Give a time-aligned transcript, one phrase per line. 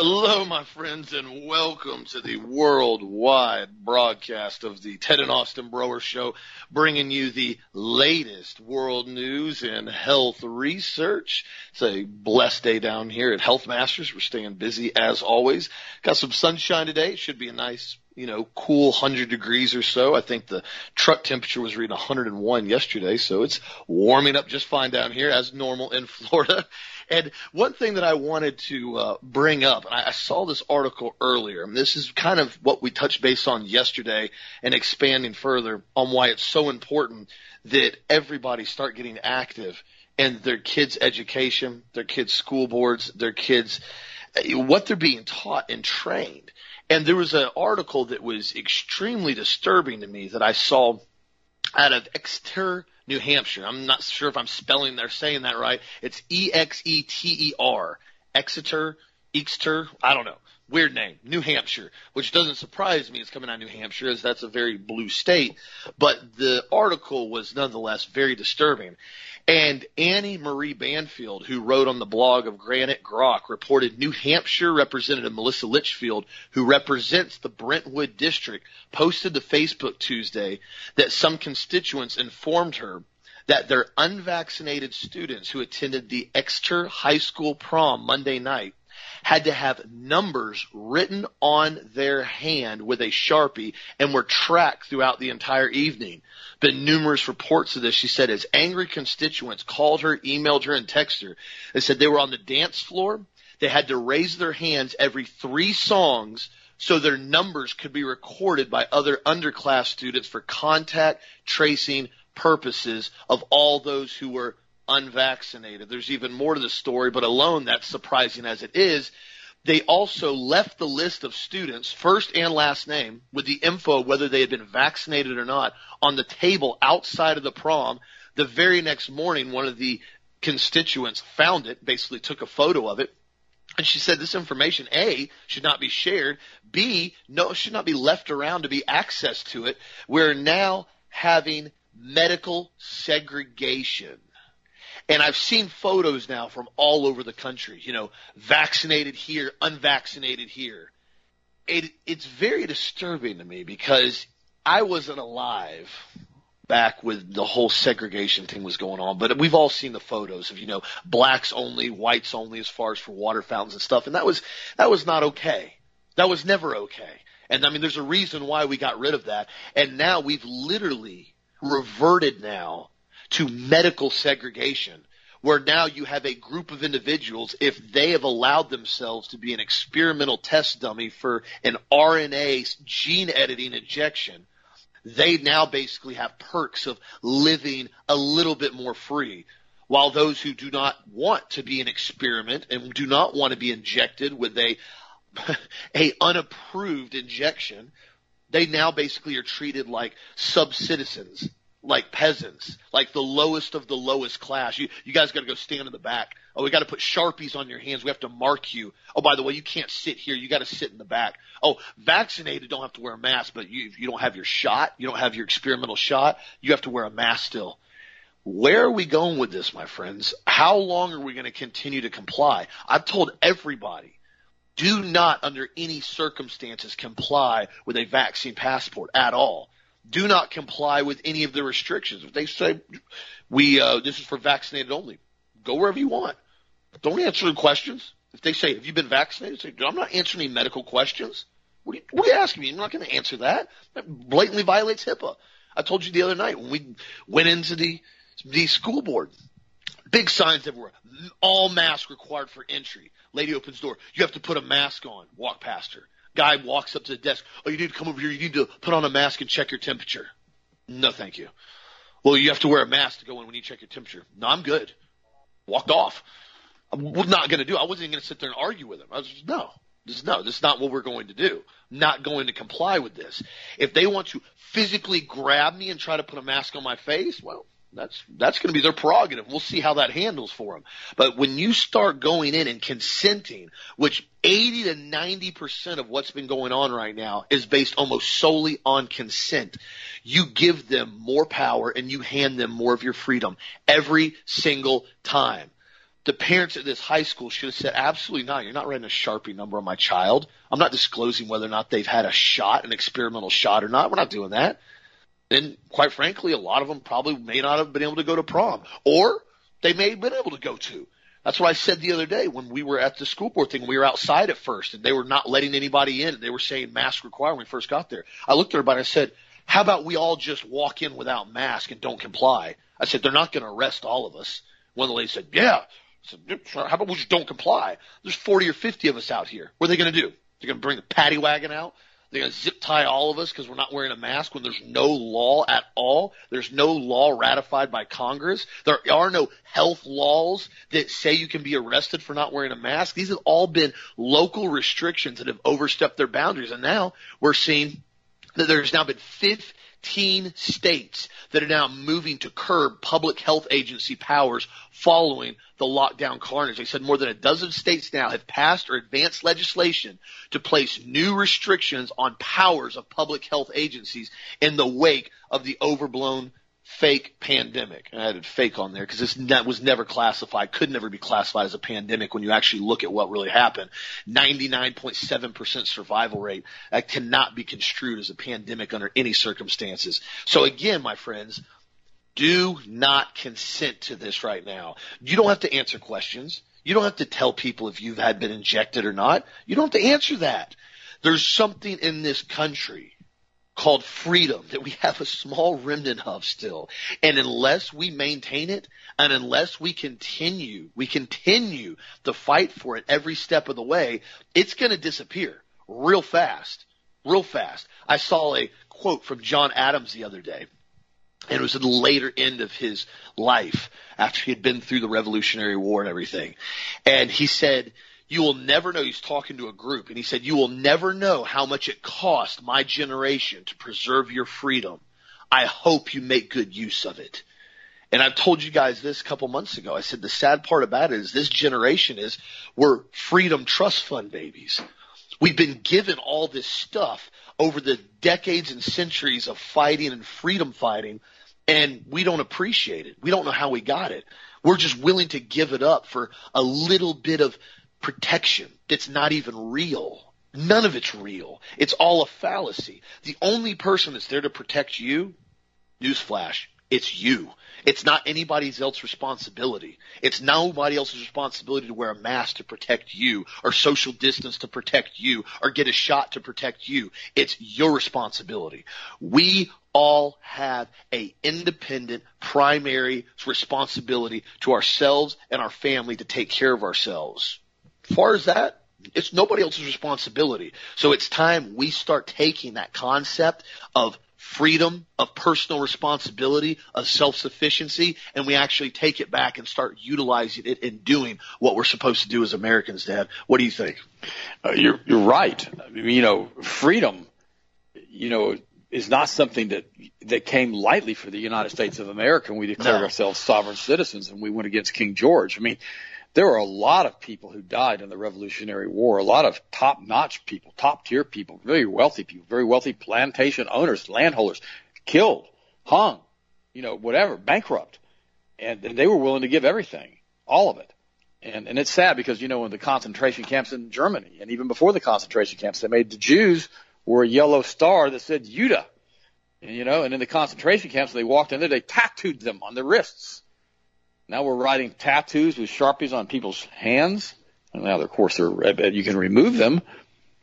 [0.00, 5.98] Hello, my friends, and welcome to the worldwide broadcast of the Ted and Austin Broer
[5.98, 6.34] Show,
[6.70, 11.44] bringing you the latest world news and health research.
[11.72, 14.14] It's a blessed day down here at Health Masters.
[14.14, 15.68] We're staying busy as always.
[16.02, 17.14] Got some sunshine today.
[17.14, 20.16] It should be a nice you know, cool 100 degrees or so.
[20.16, 20.64] I think the
[20.96, 25.54] truck temperature was reading 101 yesterday, so it's warming up just fine down here as
[25.54, 26.66] normal in Florida.
[27.10, 30.62] And one thing that I wanted to uh, bring up, and I, I saw this
[30.68, 34.30] article earlier, and this is kind of what we touched base on yesterday
[34.62, 37.30] and expanding further on why it's so important
[37.66, 39.82] that everybody start getting active
[40.18, 43.80] in their kids' education, their kids' school boards, their kids'
[44.46, 46.52] what they're being taught and trained.
[46.90, 50.98] And there was an article that was extremely disturbing to me that I saw
[51.74, 53.66] out of Exeter, New Hampshire.
[53.66, 55.80] I'm not sure if I'm spelling they're saying that right.
[56.02, 57.98] It's E X E T E R.
[58.34, 58.98] Exeter,
[59.34, 60.36] Exeter, I don't know.
[60.70, 63.20] Weird name, New Hampshire, which doesn't surprise me.
[63.20, 65.56] It's coming out of New Hampshire, as that's a very blue state.
[65.96, 68.96] But the article was nonetheless very disturbing.
[69.48, 74.70] And Annie Marie Banfield, who wrote on the blog of Granite Grok, reported New Hampshire
[74.70, 80.60] Representative Melissa Litchfield, who represents the Brentwood district, posted to Facebook Tuesday
[80.96, 83.02] that some constituents informed her
[83.46, 88.74] that their unvaccinated students who attended the Exeter High School prom Monday night
[89.22, 95.18] had to have numbers written on their hand with a sharpie and were tracked throughout
[95.18, 96.22] the entire evening.
[96.60, 97.94] Been numerous reports of this.
[97.94, 101.36] She said as angry constituents called her, emailed her, and texted her,
[101.72, 103.20] they said they were on the dance floor.
[103.60, 106.48] They had to raise their hands every three songs
[106.78, 113.42] so their numbers could be recorded by other underclass students for contact tracing purposes of
[113.50, 114.56] all those who were
[114.88, 115.88] unvaccinated.
[115.88, 119.10] There's even more to the story, but alone that's surprising as it is.
[119.64, 124.28] They also left the list of students, first and last name, with the info whether
[124.28, 128.00] they had been vaccinated or not, on the table outside of the prom.
[128.36, 130.00] The very next morning, one of the
[130.40, 133.12] constituents found it, basically took a photo of it,
[133.76, 136.38] and she said this information, A, should not be shared,
[136.70, 139.76] B, no, should not be left around to be access to it.
[140.08, 144.18] We're now having medical segregation.
[145.08, 150.48] And I've seen photos now from all over the country, you know, vaccinated here, unvaccinated
[150.48, 150.90] here.
[151.66, 154.26] It, it's very disturbing to me because
[154.66, 155.88] I wasn't alive
[156.66, 160.50] back with the whole segregation thing was going on, but we've all seen the photos
[160.50, 164.06] of, you know, blacks only, whites only as far as for water fountains and stuff.
[164.06, 164.42] And that was,
[164.76, 165.72] that was not okay.
[166.16, 167.22] That was never okay.
[167.48, 169.48] And I mean, there's a reason why we got rid of that.
[169.74, 172.90] And now we've literally reverted now
[173.30, 175.04] to medical segregation
[175.40, 179.54] where now you have a group of individuals, if they have allowed themselves to be
[179.54, 184.46] an experimental test dummy for an RNA gene editing injection,
[185.04, 189.46] they now basically have perks of living a little bit more free.
[189.86, 193.58] While those who do not want to be an experiment and do not want to
[193.58, 194.76] be injected with a,
[195.96, 197.92] a unapproved injection,
[198.50, 201.48] they now basically are treated like sub-citizens
[201.82, 204.78] like peasants, like the lowest of the lowest class.
[204.78, 206.34] You, you guys got to go stand in the back.
[206.56, 208.02] Oh, we got to put sharpies on your hands.
[208.02, 208.92] We have to mark you.
[209.14, 210.34] Oh, by the way, you can't sit here.
[210.34, 211.38] You got to sit in the back.
[211.62, 214.92] Oh, vaccinated don't have to wear a mask, but you, you don't have your shot,
[214.98, 217.78] you don't have your experimental shot, you have to wear a mask still.
[218.44, 220.34] Where are we going with this, my friends?
[220.46, 222.66] How long are we going to continue to comply?
[222.88, 224.18] I've told everybody,
[224.74, 229.68] do not under any circumstances comply with a vaccine passport at all
[230.08, 232.24] do not comply with any of the restrictions.
[232.24, 232.80] If they say
[233.50, 235.18] we uh, this is for vaccinated only,
[235.64, 236.36] go wherever you want.
[237.02, 238.12] Don't answer the questions.
[238.32, 241.44] If they say, "Have you been vaccinated?" Say, "I'm not answering any medical questions."
[241.84, 242.70] What are you, what are you asking me?
[242.70, 243.68] I'm not going to answer that.
[243.94, 245.36] That blatantly violates HIPAA.
[245.74, 246.96] I told you the other night when we
[247.26, 248.00] went into the
[248.44, 249.30] the school board.
[250.10, 250.92] Big signs everywhere.
[251.40, 253.10] All masks required for entry.
[253.32, 253.98] Lady opens door.
[254.14, 255.26] You have to put a mask on.
[255.36, 256.02] Walk past her.
[256.38, 257.44] Guy walks up to the desk.
[257.66, 258.30] Oh, you need to come over here.
[258.30, 260.28] You need to put on a mask and check your temperature.
[260.86, 261.48] No, thank you.
[262.22, 264.22] Well, you have to wear a mask to go in when you check your temperature.
[264.36, 264.92] No, I'm good.
[265.66, 266.22] Walked off.
[266.92, 267.76] I'm not going to do.
[267.76, 269.08] I wasn't going to sit there and argue with him.
[269.10, 269.70] I was just, no.
[270.06, 271.60] This, no, this is not what we're going to do.
[271.90, 273.42] I'm not going to comply with this.
[273.76, 276.94] If they want to physically grab me and try to put a mask on my
[276.94, 279.46] face, well, that's that's going to be their prerogative.
[279.48, 280.84] We'll see how that handles for them.
[281.16, 286.30] But when you start going in and consenting, which 80 to 90 percent of what's
[286.30, 289.78] been going on right now is based almost solely on consent,
[290.22, 293.56] you give them more power and you hand them more of your freedom
[293.86, 295.70] every single time.
[296.28, 298.64] the parents at this high school should have said, absolutely not.
[298.64, 300.46] You're not writing a Sharpie number on my child.
[300.70, 304.10] I'm not disclosing whether or not they've had a shot, an experimental shot or not.
[304.10, 304.78] We're not doing that.
[305.50, 308.36] And quite frankly, a lot of them probably may not have been able to go
[308.36, 309.42] to prom or
[309.82, 311.06] they may have been able to go to.
[311.44, 313.86] That's what I said the other day when we were at the school board thing.
[313.86, 316.40] We were outside at first and they were not letting anybody in.
[316.40, 318.24] They were saying mask required when we first got there.
[318.46, 319.32] I looked at everybody and I said,
[319.64, 322.76] how about we all just walk in without mask and don't comply?
[323.00, 324.62] I said, they're not going to arrest all of us.
[324.94, 325.84] One of the ladies said, yeah, I
[326.22, 327.96] said, how about we just don't comply?
[328.22, 329.70] There's 40 or 50 of us out here.
[329.78, 330.32] What are they going to do?
[330.60, 331.94] They're going to bring the paddy wagon out?
[332.30, 334.62] They're going to zip tie all of us because we're not wearing a mask when
[334.62, 336.34] there's no law at all.
[336.50, 338.66] There's no law ratified by Congress.
[338.84, 342.76] There are no health laws that say you can be arrested for not wearing a
[342.76, 343.14] mask.
[343.14, 346.70] These have all been local restrictions that have overstepped their boundaries.
[346.70, 348.02] And now we're seeing
[348.56, 349.64] that there's now been 50
[350.02, 356.38] 15 states that are now moving to curb public health agency powers following the lockdown
[356.38, 356.78] carnage.
[356.78, 360.18] They said more than a dozen states now have passed or advanced legislation
[360.52, 364.30] to place new restrictions on powers of public health agencies
[364.60, 366.52] in the wake of the overblown
[366.88, 368.08] fake pandemic.
[368.12, 371.18] And I added fake on there because this that was never classified, could never be
[371.18, 373.90] classified as a pandemic when you actually look at what really happened.
[374.26, 376.64] 99.7% survival rate.
[376.90, 380.22] That cannot be construed as a pandemic under any circumstances.
[380.46, 381.60] So again, my friends,
[382.34, 384.96] do not consent to this right now.
[385.20, 386.62] You don't have to answer questions.
[386.84, 389.44] You don't have to tell people if you've had been injected or not.
[389.66, 390.74] You don't have to answer that.
[391.22, 393.12] There's something in this country
[393.78, 396.90] called freedom that we have a small remnant of still.
[397.22, 401.94] And unless we maintain it and unless we continue, we continue
[402.24, 404.22] to fight for it every step of the way,
[404.52, 406.86] it's going to disappear real fast,
[407.24, 407.86] real fast.
[408.08, 410.66] I saw a quote from John Adams the other day.
[411.48, 415.00] And it was at the later end of his life after he had been through
[415.00, 416.56] the Revolutionary War and everything.
[417.06, 417.92] And he said,
[418.28, 419.02] you will never know.
[419.02, 422.02] He's talking to a group and he said, you will never know how much it
[422.02, 425.00] cost my generation to preserve your freedom.
[425.50, 427.42] I hope you make good use of it.
[428.12, 429.94] And I've told you guys this a couple months ago.
[429.94, 432.38] I said the sad part about it is this generation is
[432.76, 434.80] we're freedom trust fund babies.
[435.40, 440.72] We've been given all this stuff over the decades and centuries of fighting and freedom
[440.72, 441.20] fighting
[441.66, 443.16] and we don't appreciate it.
[443.20, 444.24] We don't know how we got it.
[444.64, 447.56] We're just willing to give it up for a little bit of
[448.00, 450.20] protection that's not even real.
[450.54, 451.60] None of it's real.
[451.76, 453.02] It's all a fallacy.
[453.22, 455.34] The only person that's there to protect you,
[456.02, 457.50] newsflash, it's you.
[457.84, 459.98] It's not anybody else's responsibility.
[460.22, 464.68] It's nobody else's responsibility to wear a mask to protect you or social distance to
[464.68, 467.12] protect you or get a shot to protect you.
[467.36, 468.86] It's your responsibility.
[469.20, 476.72] We all have a independent primary responsibility to ourselves and our family to take care
[476.72, 477.60] of ourselves
[478.08, 478.82] far as that,
[479.14, 480.72] it's nobody else's responsibility.
[480.96, 483.64] So it's time we start taking that concept
[483.94, 489.98] of freedom, of personal responsibility, of self-sufficiency, and we actually take it back and start
[490.00, 493.28] utilizing it and doing what we're supposed to do as Americans, Dad.
[493.46, 493.98] What do you think?
[494.64, 495.68] Uh, you're, you're right.
[495.84, 497.26] I mean, you know, freedom,
[498.08, 498.56] you know,
[498.90, 499.84] is not something that
[500.22, 503.04] that came lightly for the United States of America we declared no.
[503.04, 505.58] ourselves sovereign citizens and we went against King George.
[505.58, 505.76] I mean,
[506.34, 509.60] there were a lot of people who died in the Revolutionary War, a lot of
[509.70, 514.60] top notch people, top tier people, very wealthy people, very wealthy plantation owners, landholders,
[515.04, 515.46] killed,
[515.84, 516.20] hung,
[516.74, 517.98] you know, whatever, bankrupt.
[518.58, 520.16] And, and they were willing to give everything,
[520.46, 520.92] all of it.
[521.42, 524.68] And, and it's sad because, you know, in the concentration camps in Germany and even
[524.68, 526.68] before the concentration camps, they made the Jews
[527.06, 528.86] wore a yellow star that said Judah.
[529.62, 532.60] And, you know, and in the concentration camps, they walked in there, they tattooed them
[532.62, 533.42] on their wrists.
[534.28, 537.34] Now we're writing tattoos with sharpies on people's hands.
[537.72, 539.80] And now, of course, they're, you can remove them.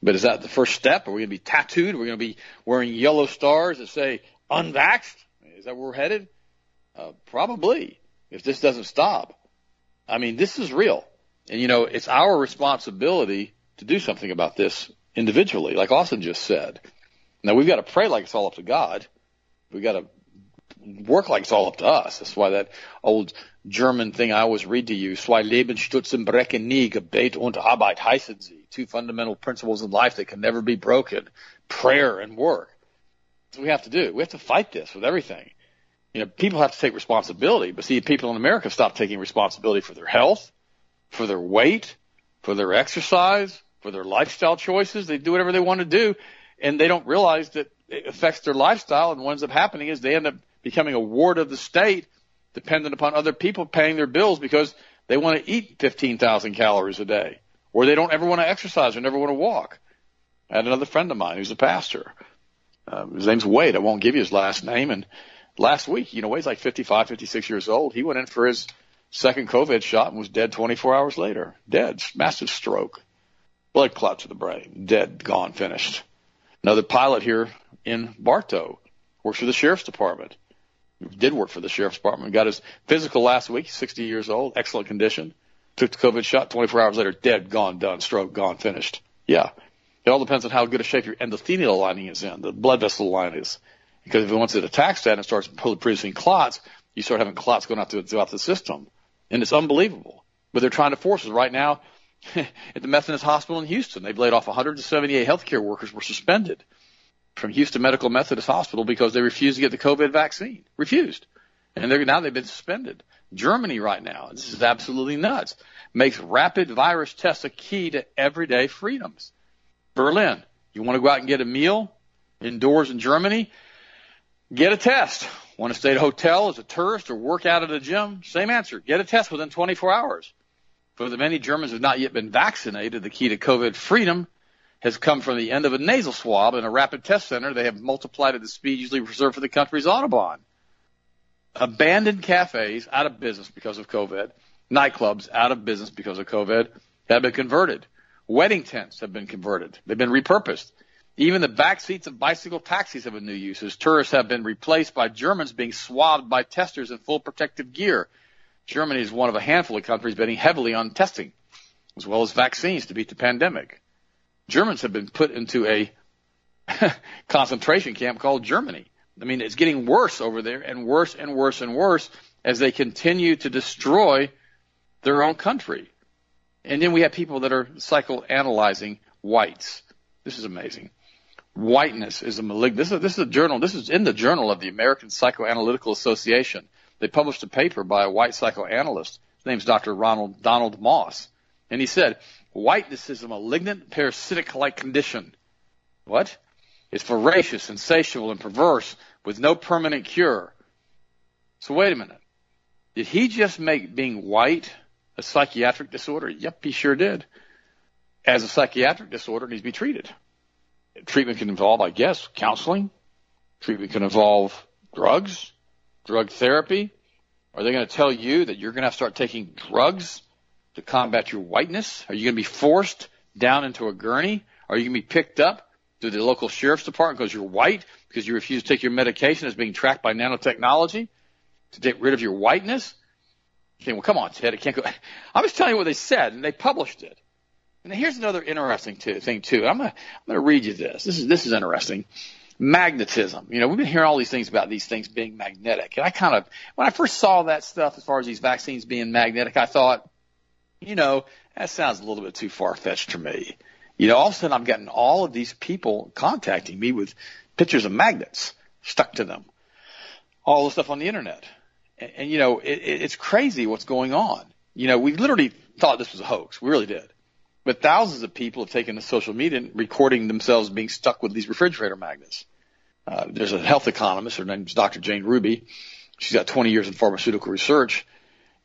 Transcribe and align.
But 0.02 0.16
is 0.16 0.24
that 0.24 0.42
the 0.42 0.50
first 0.50 0.76
step? 0.76 1.08
Are 1.08 1.12
we 1.12 1.22
going 1.22 1.30
to 1.30 1.36
be 1.36 1.40
tattooed? 1.40 1.96
Are 1.96 1.98
we 1.98 2.06
going 2.06 2.20
to 2.20 2.26
be 2.26 2.38
wearing 2.66 2.94
yellow 2.94 3.26
stars 3.28 3.78
that 3.78 3.88
say 3.88 4.22
unvaxxed? 4.52 5.16
Is 5.58 5.66
that 5.66 5.76
where 5.76 5.88
we're 5.88 5.94
headed? 5.94 6.28
Uh, 6.96 7.12
probably, 7.28 8.00
if 8.30 8.44
this 8.44 8.60
doesn't 8.60 8.86
stop. 8.86 9.38
I 10.08 10.18
mean, 10.18 10.36
this 10.36 10.60
is 10.60 10.72
real. 10.72 11.06
And, 11.50 11.60
you 11.60 11.68
know, 11.68 11.86
it's 11.86 12.08
our 12.08 12.38
responsibility 12.38 13.54
to 13.78 13.86
do 13.86 14.00
something 14.00 14.32
about 14.32 14.56
this 14.56 14.92
individually, 15.16 15.74
like 15.76 15.92
Austin 15.92 16.22
just 16.22 16.44
said. 16.44 16.80
Now, 17.44 17.54
we've 17.54 17.68
got 17.68 17.78
to 17.78 17.84
pray 17.84 18.08
like 18.08 18.24
it's 18.24 18.36
all 18.36 18.48
up 18.48 18.56
to 18.56 18.64
God. 18.64 19.06
We've 19.72 19.84
got 19.84 19.94
to 19.94 20.06
work 20.86 21.30
like 21.30 21.44
it's 21.44 21.52
all 21.52 21.68
up 21.68 21.78
to 21.78 21.86
us. 21.86 22.20
That's 22.20 22.36
why 22.36 22.52
that 22.52 22.70
old 23.04 23.34
German 23.68 24.12
thing 24.12 24.32
I 24.32 24.42
always 24.42 24.66
read 24.66 24.88
to 24.88 24.96
you, 24.96 25.16
zwei 25.16 25.44
Lebensstützen 25.44 26.26
brechen 26.26 26.68
nie, 26.68 26.90
Gebet 26.90 27.36
und 27.38 27.58
Arbeit 27.58 27.98
heißen 27.98 28.42
sie. 28.42 28.66
Two 28.70 28.86
fundamental 28.86 29.36
principles 29.36 29.82
in 29.82 29.92
life 29.92 30.18
that 30.18 30.28
can 30.28 30.42
never 30.42 30.62
be 30.62 30.76
broken. 30.76 31.30
Prayer 31.68 32.20
and 32.20 32.38
work. 32.38 32.70
That's 33.50 33.60
what 33.60 33.64
we 33.64 33.70
have 33.70 33.84
to 33.84 33.90
do. 33.90 34.14
We 34.14 34.22
have 34.22 34.30
to 34.30 34.40
fight 34.40 34.72
this 34.72 34.94
with 34.94 35.04
everything. 35.04 35.50
You 36.14 36.22
know, 36.22 36.28
people 36.28 36.62
have 36.62 36.72
to 36.72 36.80
take 36.80 36.94
responsibility, 36.94 37.72
but 37.72 37.84
see, 37.84 38.00
people 38.02 38.30
in 38.30 38.38
America 38.38 38.70
stop 38.70 38.96
taking 38.96 39.20
responsibility 39.20 39.82
for 39.82 39.94
their 39.94 40.06
health, 40.06 40.52
for 41.10 41.28
their 41.28 41.40
weight, 41.40 41.96
for 42.44 42.56
their 42.56 42.74
exercise, 42.74 43.62
for 43.82 43.92
their 43.92 44.04
lifestyle 44.04 44.56
choices. 44.56 45.08
They 45.08 45.18
do 45.18 45.32
whatever 45.32 45.52
they 45.52 45.60
want 45.60 45.80
to 45.80 45.86
do, 45.86 46.16
and 46.60 46.80
they 46.80 46.88
don't 46.88 47.06
realize 47.06 47.50
that 47.52 47.72
it 47.88 48.08
affects 48.08 48.42
their 48.42 48.54
lifestyle, 48.54 49.12
and 49.12 49.22
what 49.22 49.32
ends 49.32 49.44
up 49.44 49.52
happening 49.52 49.90
is 49.90 50.02
they 50.02 50.16
end 50.16 50.28
up 50.28 50.36
becoming 50.66 50.96
a 50.96 51.00
ward 51.00 51.38
of 51.38 51.50
the 51.50 51.56
state 51.56 52.08
dependent 52.54 52.94
upon 52.94 53.14
other 53.14 53.32
people 53.32 53.66
paying 53.66 53.96
their 53.96 54.08
bills 54.08 54.40
because 54.40 54.74
They 55.08 55.18
want 55.18 55.38
to 55.38 55.50
eat 55.52 55.76
15,000 55.80 56.56
calories 56.56 57.00
a 57.00 57.06
day, 57.06 57.40
or 57.74 57.86
they 57.86 57.96
don't 57.96 58.12
ever 58.12 58.26
want 58.26 58.42
to 58.42 58.50
exercise 58.50 58.98
or 58.98 59.02
never 59.02 59.20
want 59.20 59.30
to 59.30 59.36
walk. 59.36 59.80
I 60.50 60.56
had 60.58 60.66
another 60.66 60.86
friend 60.86 61.12
of 61.12 61.18
mine 61.18 61.38
who's 61.38 61.52
a 61.52 61.56
pastor. 61.56 62.12
Um, 62.88 63.16
his 63.16 63.28
name's 63.28 63.46
Wade. 63.46 63.76
I 63.76 63.80
won't 63.80 64.02
give 64.02 64.16
you 64.16 64.22
his 64.22 64.32
last 64.32 64.64
name. 64.64 64.92
And 64.92 65.06
last 65.58 65.88
week, 65.88 66.14
you 66.14 66.22
know, 66.22 66.28
Wade's 66.28 66.46
like 66.46 66.60
55, 66.60 67.08
56 67.08 67.50
years 67.50 67.70
old. 67.70 67.94
He 67.94 68.04
went 68.04 68.20
in 68.20 68.26
for 68.26 68.48
his 68.48 68.68
second 69.12 69.50
COVID 69.50 69.84
shot 69.84 70.10
and 70.10 70.18
was 70.18 70.30
dead 70.30 70.52
24 70.52 70.96
hours 70.96 71.18
later. 71.18 71.56
Dead. 71.70 72.02
Massive 72.16 72.50
stroke. 72.50 73.02
Blood 73.74 73.94
clot 73.94 74.20
to 74.20 74.28
the 74.28 74.36
brain. 74.36 74.86
Dead. 74.86 75.24
Gone. 75.24 75.54
Finished. 75.54 76.04
Another 76.64 76.84
pilot 76.84 77.22
here 77.22 77.50
in 77.84 78.16
Bartow 78.18 78.80
works 79.24 79.40
for 79.40 79.46
the 79.46 79.54
sheriff's 79.54 79.84
department. 79.84 80.36
Did 81.18 81.34
work 81.34 81.50
for 81.50 81.62
the 81.62 81.70
sheriff's 81.70 81.98
department. 81.98 82.34
Got 82.34 82.48
his 82.48 82.62
physical 82.88 83.22
last 83.22 83.50
week. 83.50 83.70
60 83.70 84.04
years 84.04 84.30
old. 84.30 84.54
Excellent 84.56 84.88
condition. 84.88 85.34
Took 85.76 85.92
the 85.92 85.98
COVID 85.98 86.24
shot. 86.24 86.50
24 86.50 86.82
hours 86.82 86.98
later, 86.98 87.12
dead. 87.12 87.50
Gone. 87.50 87.80
Done. 87.80 88.02
Stroke. 88.02 88.34
Gone. 88.34 88.58
Finished. 88.58 89.02
Yeah. 89.28 89.50
It 90.06 90.12
all 90.12 90.20
depends 90.20 90.46
on 90.46 90.52
how 90.52 90.66
good 90.66 90.82
a 90.82 90.84
shape 90.84 91.06
your 91.06 91.16
endothelial 91.16 91.80
lining 91.80 92.08
is 92.08 92.22
in, 92.24 92.42
the 92.42 92.54
blood 92.54 92.80
vessel 92.80 93.10
line 93.10 93.34
is. 93.34 93.58
Because 94.04 94.26
if 94.26 94.32
once 94.32 94.54
it 94.54 94.64
attacks 94.64 95.04
that 95.04 95.18
and 95.18 95.26
starts 95.26 95.48
producing 95.48 96.14
clots, 96.14 96.62
you 96.94 97.02
start 97.02 97.20
having 97.20 97.34
clots 97.34 97.66
going 97.66 97.80
out 97.80 97.90
throughout 97.90 98.30
the 98.30 98.38
system. 98.38 98.88
And 99.32 99.42
it's 99.42 99.52
unbelievable. 99.52 100.24
But 100.54 100.60
they're 100.60 100.70
trying 100.70 100.92
to 100.92 100.96
force 100.96 101.26
us 101.26 101.32
right 101.32 101.52
now 101.52 101.82
at 102.36 102.82
the 102.82 102.88
Methodist 102.88 103.24
Hospital 103.24 103.60
in 103.60 103.68
Houston. 103.68 104.04
They've 104.04 104.18
laid 104.18 104.34
off 104.34 104.46
178 104.46 105.28
healthcare 105.28 105.62
workers 105.62 105.92
were 105.92 106.02
suspended 106.02 106.64
from 107.36 107.52
Houston 107.52 107.82
Medical 107.82 108.10
Methodist 108.10 108.48
Hospital 108.48 108.86
because 108.86 109.14
they 109.14 109.22
refused 109.22 109.58
to 109.58 109.62
get 109.62 109.72
the 109.72 109.78
COVID 109.78 110.12
vaccine. 110.12 110.64
Refused. 110.78 111.26
And 111.76 111.92
they're, 111.92 112.06
now 112.06 112.22
they've 112.22 112.34
been 112.34 112.46
suspended. 112.46 113.04
Germany 113.34 113.80
right 113.80 114.02
now, 114.02 114.30
this 114.32 114.54
is 114.54 114.64
absolutely 114.64 115.18
nuts, 115.18 115.56
makes 115.94 116.20
rapid 116.20 116.72
virus 116.72 117.14
tests 117.14 117.44
a 117.44 117.50
key 117.50 117.90
to 117.92 118.06
everyday 118.18 118.68
freedoms. 118.68 119.32
Berlin, 119.94 120.44
you 120.74 120.84
want 120.84 120.96
to 120.96 121.02
go 121.02 121.10
out 121.10 121.20
and 121.20 121.28
get 121.28 121.42
a 121.42 121.46
meal 121.46 121.92
indoors 122.40 122.92
in 122.92 123.00
Germany? 123.00 123.52
Get 124.54 124.72
a 124.74 124.78
test. 124.78 125.28
Want 125.58 125.74
to 125.74 125.80
stay 125.80 125.92
at 125.92 125.98
a 125.98 126.02
hotel 126.02 126.50
as 126.50 126.60
a 126.60 126.64
tourist 126.64 127.10
or 127.10 127.16
work 127.16 127.46
out 127.46 127.64
at 127.64 127.72
a 127.72 127.80
gym? 127.80 128.22
Same 128.24 128.50
answer. 128.50 128.80
Get 128.80 129.00
a 129.00 129.04
test 129.04 129.32
within 129.32 129.50
24 129.50 129.92
hours. 129.92 130.34
For 130.96 131.10
the 131.10 131.18
many 131.18 131.40
Germans 131.40 131.72
who 131.72 131.76
have 131.76 131.82
not 131.82 132.00
yet 132.00 132.14
been 132.14 132.30
vaccinated, 132.30 133.04
the 133.04 133.10
key 133.10 133.30
to 133.30 133.38
COVID 133.38 133.76
freedom 133.76 134.28
has 134.80 134.98
come 134.98 135.22
from 135.22 135.38
the 135.38 135.52
end 135.52 135.66
of 135.66 135.74
a 135.74 135.78
nasal 135.78 136.14
swab 136.14 136.54
in 136.54 136.64
a 136.64 136.70
rapid 136.70 137.04
test 137.04 137.28
center. 137.28 137.54
They 137.54 137.66
have 137.66 137.82
multiplied 137.82 138.36
at 138.36 138.42
the 138.42 138.48
speed 138.48 138.80
usually 138.80 139.00
reserved 139.00 139.36
for 139.36 139.42
the 139.42 139.50
country's 139.50 139.86
Autobahn. 139.86 140.38
Abandoned 141.56 142.22
cafes 142.22 142.88
out 142.92 143.06
of 143.06 143.20
business 143.20 143.50
because 143.50 143.78
of 143.78 143.88
COVID. 143.88 144.32
Nightclubs 144.72 145.30
out 145.32 145.52
of 145.52 145.64
business 145.64 145.90
because 145.90 146.20
of 146.20 146.28
COVID 146.28 146.70
have 147.10 147.22
been 147.22 147.32
converted. 147.32 147.86
Wedding 148.28 148.64
tents 148.64 149.00
have 149.00 149.14
been 149.14 149.28
converted. 149.28 149.80
They've 149.86 149.98
been 149.98 150.10
repurposed. 150.10 150.72
Even 151.18 151.42
the 151.42 151.48
back 151.48 151.80
seats 151.80 152.08
of 152.08 152.20
bicycle 152.20 152.60
taxis 152.60 153.06
have 153.06 153.16
a 153.16 153.22
new 153.22 153.34
use 153.34 153.64
as 153.64 153.78
tourists 153.78 154.12
have 154.12 154.28
been 154.28 154.44
replaced 154.44 154.94
by 154.94 155.08
Germans 155.08 155.54
being 155.54 155.72
swabbed 155.72 156.30
by 156.30 156.44
testers 156.44 156.92
in 156.92 156.98
full 156.98 157.22
protective 157.22 157.72
gear. 157.72 158.10
Germany 158.66 159.00
is 159.00 159.12
one 159.12 159.30
of 159.30 159.36
a 159.36 159.40
handful 159.40 159.78
of 159.78 159.84
countries 159.84 160.16
betting 160.16 160.36
heavily 160.36 160.74
on 160.74 160.92
testing, 160.92 161.32
as 161.96 162.06
well 162.06 162.22
as 162.22 162.34
vaccines 162.34 162.88
to 162.88 162.94
beat 162.94 163.08
the 163.08 163.16
pandemic. 163.16 163.82
Germans 164.48 164.82
have 164.84 164.94
been 164.94 165.10
put 165.10 165.32
into 165.32 165.66
a 165.66 165.92
concentration 167.28 167.94
camp 167.94 168.20
called 168.20 168.44
Germany. 168.44 168.86
I 169.22 169.26
mean, 169.26 169.42
it's 169.42 169.56
getting 169.56 169.86
worse 169.86 170.22
over 170.22 170.42
there 170.42 170.62
and 170.62 170.86
worse 170.86 171.16
and 171.16 171.34
worse 171.34 171.62
and 171.62 171.76
worse 171.76 172.10
as 172.44 172.60
they 172.60 172.72
continue 172.72 173.36
to 173.38 173.50
destroy 173.50 174.30
their 175.02 175.24
own 175.24 175.36
country. 175.36 175.90
And 176.64 176.82
then 176.82 176.92
we 176.92 177.02
have 177.02 177.12
people 177.12 177.42
that 177.42 177.54
are 177.54 177.66
psychoanalyzing 177.66 179.00
whites. 179.22 179.84
This 180.24 180.38
is 180.38 180.46
amazing. 180.46 180.90
Whiteness 181.54 182.22
is 182.22 182.40
a 182.40 182.44
malignant. 182.44 182.78
This 182.78 182.92
is, 182.92 183.00
this 183.00 183.14
is 183.14 183.20
a 183.20 183.26
journal. 183.26 183.60
This 183.60 183.76
is 183.76 183.90
in 183.90 184.04
the 184.04 184.14
journal 184.14 184.52
of 184.52 184.60
the 184.60 184.68
American 184.68 185.10
Psychoanalytical 185.10 185.92
Association. 185.92 186.68
They 187.00 187.08
published 187.08 187.44
a 187.44 187.48
paper 187.48 187.84
by 187.84 188.04
a 188.04 188.10
white 188.10 188.36
psychoanalyst. 188.36 189.20
His 189.38 189.46
name's 189.46 189.66
Dr. 189.66 189.96
Ronald 189.96 190.42
Donald 190.42 190.82
Moss. 190.82 191.30
And 191.70 191.80
he 191.80 191.88
said, 191.88 192.18
whiteness 192.56 193.10
is 193.10 193.22
a 193.22 193.28
malignant 193.28 193.90
parasitic-like 193.90 194.78
condition. 194.78 195.36
What? 196.06 196.36
It's 196.92 197.04
voracious, 197.04 197.70
insatiable, 197.70 198.32
and 198.32 198.40
perverse 198.40 198.96
with 199.26 199.40
no 199.40 199.56
permanent 199.56 200.06
cure. 200.06 200.54
So 201.60 201.74
wait 201.74 201.92
a 201.92 201.96
minute. 201.96 202.20
Did 202.96 203.08
he 203.08 203.28
just 203.28 203.60
make 203.60 203.94
being 203.94 204.26
white 204.26 204.72
a 205.18 205.24
psychiatric 205.24 205.92
disorder? 205.92 206.30
Yep, 206.30 206.64
he 206.64 206.72
sure 206.72 206.96
did. 206.96 207.26
As 208.26 208.44
a 208.44 208.48
psychiatric 208.48 209.12
disorder, 209.12 209.46
it 209.46 209.50
needs 209.50 209.62
to 209.62 209.66
be 209.66 209.72
treated. 209.74 210.10
Treatment 211.06 211.40
can 211.40 211.50
involve, 211.50 211.82
I 211.82 211.90
guess, 211.90 212.30
counseling. 212.36 212.90
Treatment 213.60 213.92
can 213.92 214.04
involve 214.04 214.66
drugs, 214.96 215.52
drug 216.06 216.30
therapy. 216.30 216.92
Are 217.54 217.64
they 217.64 217.74
going 217.74 217.86
to 217.86 217.94
tell 217.94 218.12
you 218.12 218.46
that 218.46 218.58
you're 218.58 218.72
going 218.72 218.84
to 218.84 218.88
have 218.88 218.94
to 218.94 218.98
start 218.98 219.16
taking 219.16 219.54
drugs 219.56 220.22
to 220.76 220.82
combat 220.82 221.32
your 221.32 221.42
whiteness? 221.42 222.06
Are 222.10 222.16
you 222.16 222.26
going 222.26 222.36
to 222.36 222.40
be 222.40 222.44
forced 222.44 223.08
down 223.38 223.66
into 223.66 223.88
a 223.88 223.94
gurney? 223.94 224.44
Are 224.70 224.78
you 224.78 224.86
going 224.86 224.94
to 224.94 225.02
be 225.02 225.08
picked 225.08 225.40
up 225.40 225.70
to 226.02 226.10
the 226.10 226.24
local 226.24 226.50
sheriff's 226.50 226.84
department 226.84 227.18
because 227.18 227.34
you're 227.34 227.44
white, 227.44 227.86
because 228.08 228.28
you 228.28 228.34
refuse 228.34 228.64
to 228.64 228.68
take 228.68 228.84
your 228.84 228.92
medication 228.92 229.48
that's 229.48 229.56
being 229.56 229.74
tracked 229.74 230.04
by 230.04 230.14
nanotechnology 230.14 231.08
to 231.72 231.80
get 231.80 232.00
rid 232.02 232.14
of 232.14 232.22
your 232.22 232.34
whiteness? 232.34 232.94
Okay, 233.82 233.94
well, 233.94 234.02
come 234.02 234.18
on, 234.18 234.32
Ted. 234.32 234.54
It 234.54 234.62
can't 234.62 234.76
go. 234.76 234.84
I'm 235.36 235.44
just 235.44 235.58
telling 235.58 235.72
you 235.72 235.78
what 235.78 235.84
they 235.86 235.94
said, 235.94 236.34
and 236.34 236.44
they 236.44 236.52
published 236.52 237.04
it. 237.04 237.18
And 237.84 237.94
here's 237.94 238.18
another 238.18 238.42
interesting 238.42 238.96
thing 238.96 239.42
too. 239.42 239.68
I'm 239.68 239.78
gonna, 239.78 239.94
I'm 239.94 240.28
gonna 240.28 240.40
read 240.40 240.66
you 240.66 240.74
this. 240.74 241.04
This 241.04 241.20
is 241.20 241.28
this 241.28 241.46
is 241.46 241.54
interesting. 241.54 242.06
Magnetism. 242.58 243.48
You 243.52 243.60
know, 243.60 243.68
we've 243.68 243.78
been 243.78 243.86
hearing 243.86 244.08
all 244.08 244.18
these 244.18 244.30
things 244.30 244.50
about 244.50 244.70
these 244.70 244.88
things 244.88 245.08
being 245.08 245.38
magnetic, 245.38 245.98
and 245.98 246.06
I 246.06 246.10
kind 246.10 246.36
of, 246.36 246.50
when 246.74 246.88
I 246.88 246.90
first 246.90 247.18
saw 247.18 247.44
that 247.44 247.64
stuff 247.64 247.98
as 247.98 248.04
far 248.04 248.20
as 248.20 248.26
these 248.26 248.40
vaccines 248.40 248.86
being 248.86 249.12
magnetic, 249.12 249.56
I 249.56 249.68
thought, 249.68 250.10
you 250.80 250.96
know, 250.96 251.26
that 251.56 251.70
sounds 251.70 252.00
a 252.00 252.04
little 252.04 252.24
bit 252.24 252.36
too 252.36 252.50
far 252.50 252.76
fetched 252.76 253.12
to 253.12 253.18
me. 253.18 253.58
You 253.98 254.08
know, 254.08 254.18
all 254.18 254.28
of 254.28 254.34
a 254.34 254.36
sudden 254.36 254.54
I'm 254.54 254.66
getting 254.66 254.88
all 254.88 255.24
of 255.24 255.34
these 255.34 255.54
people 255.54 256.12
contacting 256.16 256.80
me 256.80 256.92
with 256.92 257.14
pictures 257.58 257.86
of 257.86 257.92
magnets 257.92 258.54
stuck 258.82 259.14
to 259.14 259.24
them, 259.24 259.46
all 260.44 260.66
the 260.66 260.72
stuff 260.72 260.90
on 260.90 261.00
the 261.00 261.08
internet 261.08 261.46
and, 261.98 262.12
and 262.18 262.30
you 262.30 262.40
know, 262.40 262.60
it, 262.60 262.74
it's 262.74 263.16
crazy 263.16 263.68
what's 263.68 263.86
going 263.86 264.14
on. 264.14 264.46
You 264.74 264.88
know, 264.88 265.00
we 265.00 265.14
literally 265.14 265.50
thought 265.80 266.00
this 266.00 266.12
was 266.12 266.22
a 266.22 266.26
hoax. 266.26 266.62
We 266.62 266.70
really 266.70 266.86
did. 266.86 267.08
But 267.64 267.82
thousands 267.82 268.24
of 268.24 268.34
people 268.34 268.64
have 268.64 268.72
taken 268.72 268.96
to 268.96 269.02
social 269.02 269.34
media 269.34 269.60
and 269.60 269.72
recording 269.74 270.28
themselves 270.28 270.70
being 270.70 270.90
stuck 270.90 271.24
with 271.24 271.34
these 271.34 271.50
refrigerator 271.50 271.96
magnets. 271.96 272.46
Uh, 273.08 273.26
there's 273.30 273.54
a 273.54 273.60
health 273.60 273.88
economist. 273.88 274.38
Her 274.38 274.46
name 274.46 274.66
is 274.68 274.74
Dr. 274.74 275.00
Jane 275.00 275.24
Ruby. 275.24 275.66
She's 276.20 276.36
got 276.36 276.48
20 276.48 276.70
years 276.70 276.88
in 276.88 276.94
pharmaceutical 276.94 277.52
research. 277.52 278.06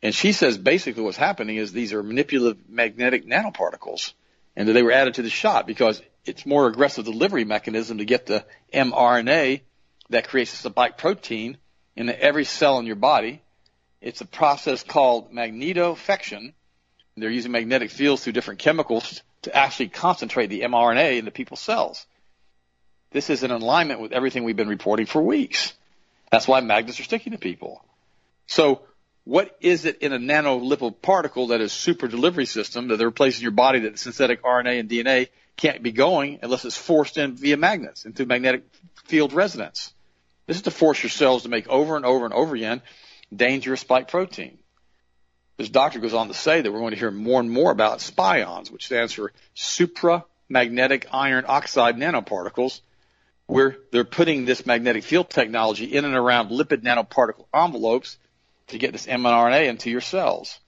And 0.02 0.14
she 0.14 0.33
says 0.33 0.57
basically 0.57 1.02
what's 1.02 1.16
happening 1.16 1.57
is 1.57 1.73
these 1.73 1.92
are 1.92 2.02
manipulative 2.02 2.69
magnetic 2.69 3.26
nanoparticles 3.26 4.12
and 4.57 4.69
that 4.69 4.73
they 4.73 4.83
were 4.83 4.92
added 4.92 5.14
to 5.14 5.23
the 5.23 5.30
shot 5.30 5.66
because 5.66 6.00
it's 6.25 6.47
more 6.47 6.66
aggressive 6.66 7.04
delivery 7.04 7.45
mechanism 7.45 7.99
to 7.99 8.04
get 8.04 8.26
the 8.26 8.45
mRNA 8.73 9.61
that 10.11 10.28
creates 10.28 10.52
a 10.52 10.69
spike 10.69 10.99
protein 10.99 11.57
in 11.97 12.09
every 12.09 12.45
cell 12.45 12.78
in 12.78 12.87
your 12.87 12.97
body. 12.97 13.42
It's 14.00 14.21
a 14.21 14.26
process 14.26 14.83
called 14.83 15.33
magnetofection. 15.33 16.54
They're 17.16 17.30
using 17.30 17.52
magnetic 17.52 17.90
fields 17.90 18.25
through 18.25 18.33
different 18.33 18.61
chemicals 18.61 19.23
to 19.42 19.54
actually 19.54 19.88
concentrate 19.88 20.47
the 20.47 20.62
mRNA 20.62 21.19
into 21.19 21.30
people's 21.30 21.61
cells. 21.61 22.07
This 23.11 23.28
is 23.28 23.42
in 23.42 23.50
alignment 23.50 24.00
with 24.00 24.12
everything 24.12 24.45
we've 24.45 24.57
been 24.57 24.69
reporting 24.69 25.07
for 25.07 25.21
weeks. 25.21 25.75
That's 26.30 26.47
why 26.47 26.61
magnets 26.61 27.00
are 27.00 27.04
sticking 27.04 27.33
to 27.33 27.38
people. 27.38 27.85
So 28.47 28.83
what 29.25 29.57
is 29.61 29.85
it 29.85 29.99
in 29.99 30.12
a 30.12 30.19
nanolipid 30.19 31.03
particle 31.03 31.49
that 31.49 31.61
is 31.61 31.73
super 31.73 32.09
delivery 32.09 32.47
system 32.47 32.89
that 32.89 32.97
they're 32.97 33.11
placing 33.11 33.41
in 33.41 33.45
your 33.45 33.53
body 33.53 33.81
that 33.81 33.99
synthetic 33.99 34.43
RNA 34.43 34.81
and 34.81 34.89
DNA 34.89 35.29
can't 35.57 35.83
be 35.83 35.93
going 35.93 36.39
unless 36.43 36.65
it's 36.65 36.77
forced 36.77 37.19
in 37.19 37.35
via 37.35 37.57
magnets 37.57 38.07
into 38.07 38.25
magnetic 38.25 38.65
field 39.05 39.33
resonance? 39.33 39.93
This 40.47 40.57
is 40.57 40.62
to 40.62 40.71
force 40.71 41.03
your 41.03 41.11
cells 41.11 41.43
to 41.43 41.49
make 41.49 41.69
over 41.69 41.97
and 41.97 42.05
over 42.05 42.25
and 42.25 42.35
over 42.35 42.57
again 42.57 42.83
dangerous 43.35 43.81
spike 43.81 44.09
protein. 44.09 44.59
This 45.59 45.69
doctor 45.69 45.99
goes 45.99 46.15
on 46.15 46.29
to 46.29 46.35
say 46.35 46.62
that 46.62 46.73
we're 46.73 46.81
going 46.81 46.95
to 46.95 46.99
hear 46.99 47.11
more 47.11 47.39
and 47.39 47.50
more 47.50 47.71
about 47.71 47.99
spions, 47.99 48.71
which 48.71 48.87
stands 48.87 49.12
for 49.12 49.33
supramagnetic 49.55 51.05
iron 51.12 51.45
oxide 51.47 51.97
nanoparticles, 51.97 52.81
where 53.47 53.77
they're 53.93 54.05
putting 54.05 54.47
this 54.47 54.65
magnetic 54.65 55.05
field 55.05 55.29
technology 55.29 55.85
in 55.85 56.07
and 56.07 56.15
around 56.15 56.50
lipid 56.50 56.83
nanoparticle 56.83 57.45
envelopes 57.53 58.17
to 58.71 58.79
get 58.79 58.93
this 58.93 59.07
mRNA 59.07 59.69
into 59.69 59.91
your 59.91 60.00
cells. 60.00 60.59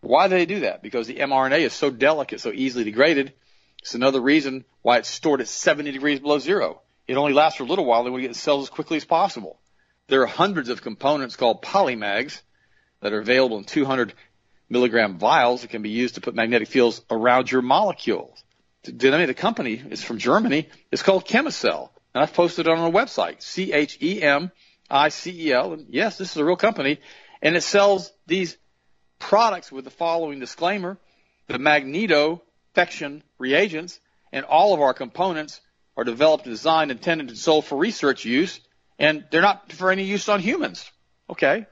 Why 0.00 0.28
do 0.28 0.34
they 0.34 0.46
do 0.46 0.60
that? 0.60 0.82
Because 0.82 1.06
the 1.06 1.16
mRNA 1.16 1.60
is 1.60 1.72
so 1.72 1.90
delicate, 1.90 2.40
so 2.40 2.52
easily 2.52 2.84
degraded. 2.84 3.32
It's 3.80 3.94
another 3.94 4.20
reason 4.20 4.64
why 4.82 4.98
it's 4.98 5.08
stored 5.08 5.40
at 5.40 5.48
70 5.48 5.92
degrees 5.92 6.20
below 6.20 6.38
zero. 6.38 6.82
It 7.06 7.16
only 7.16 7.32
lasts 7.32 7.58
for 7.58 7.64
a 7.64 7.66
little 7.66 7.84
while. 7.84 8.04
They 8.04 8.10
want 8.10 8.22
to 8.22 8.28
get 8.28 8.36
cells 8.36 8.64
as 8.64 8.70
quickly 8.70 8.96
as 8.96 9.04
possible. 9.04 9.58
There 10.08 10.22
are 10.22 10.26
hundreds 10.26 10.68
of 10.68 10.82
components 10.82 11.36
called 11.36 11.62
polymags 11.62 12.40
that 13.00 13.12
are 13.12 13.20
available 13.20 13.58
in 13.58 13.64
200 13.64 14.14
milligram 14.68 15.18
vials 15.18 15.62
that 15.62 15.70
can 15.70 15.82
be 15.82 15.90
used 15.90 16.16
to 16.16 16.20
put 16.20 16.34
magnetic 16.34 16.68
fields 16.68 17.02
around 17.10 17.50
your 17.50 17.62
molecules. 17.62 18.44
The 18.82 18.92
of 18.92 19.26
the 19.28 19.34
company 19.34 19.82
is 19.90 20.02
from 20.02 20.18
Germany. 20.18 20.68
It's 20.90 21.02
called 21.02 21.26
Chemicell. 21.26 21.88
And 22.14 22.22
I've 22.22 22.34
posted 22.34 22.66
it 22.66 22.70
on 22.70 22.78
our 22.78 22.90
website, 22.90 23.40
C-H-E-M-I-C-E-L. 23.42 24.52
And 25.72 25.86
yes, 25.88 26.18
this 26.18 26.30
is 26.30 26.36
a 26.36 26.44
real 26.44 26.56
company. 26.56 27.00
And 27.44 27.56
it 27.56 27.62
sells 27.62 28.10
these 28.26 28.56
products 29.18 29.70
with 29.70 29.84
the 29.84 29.90
following 29.90 30.40
disclaimer. 30.40 30.98
The 31.46 31.58
magnetofection 31.58 33.22
reagents 33.38 34.00
and 34.32 34.44
all 34.46 34.74
of 34.74 34.80
our 34.80 34.94
components 34.94 35.60
are 35.96 36.04
developed, 36.04 36.44
designed, 36.44 36.90
intended, 36.90 37.28
and 37.28 37.38
sold 37.38 37.66
for 37.66 37.78
research 37.78 38.24
use, 38.24 38.58
and 38.98 39.24
they're 39.30 39.42
not 39.42 39.70
for 39.70 39.92
any 39.92 40.04
use 40.04 40.28
on 40.28 40.40
humans. 40.40 40.90
Okay. 41.30 41.66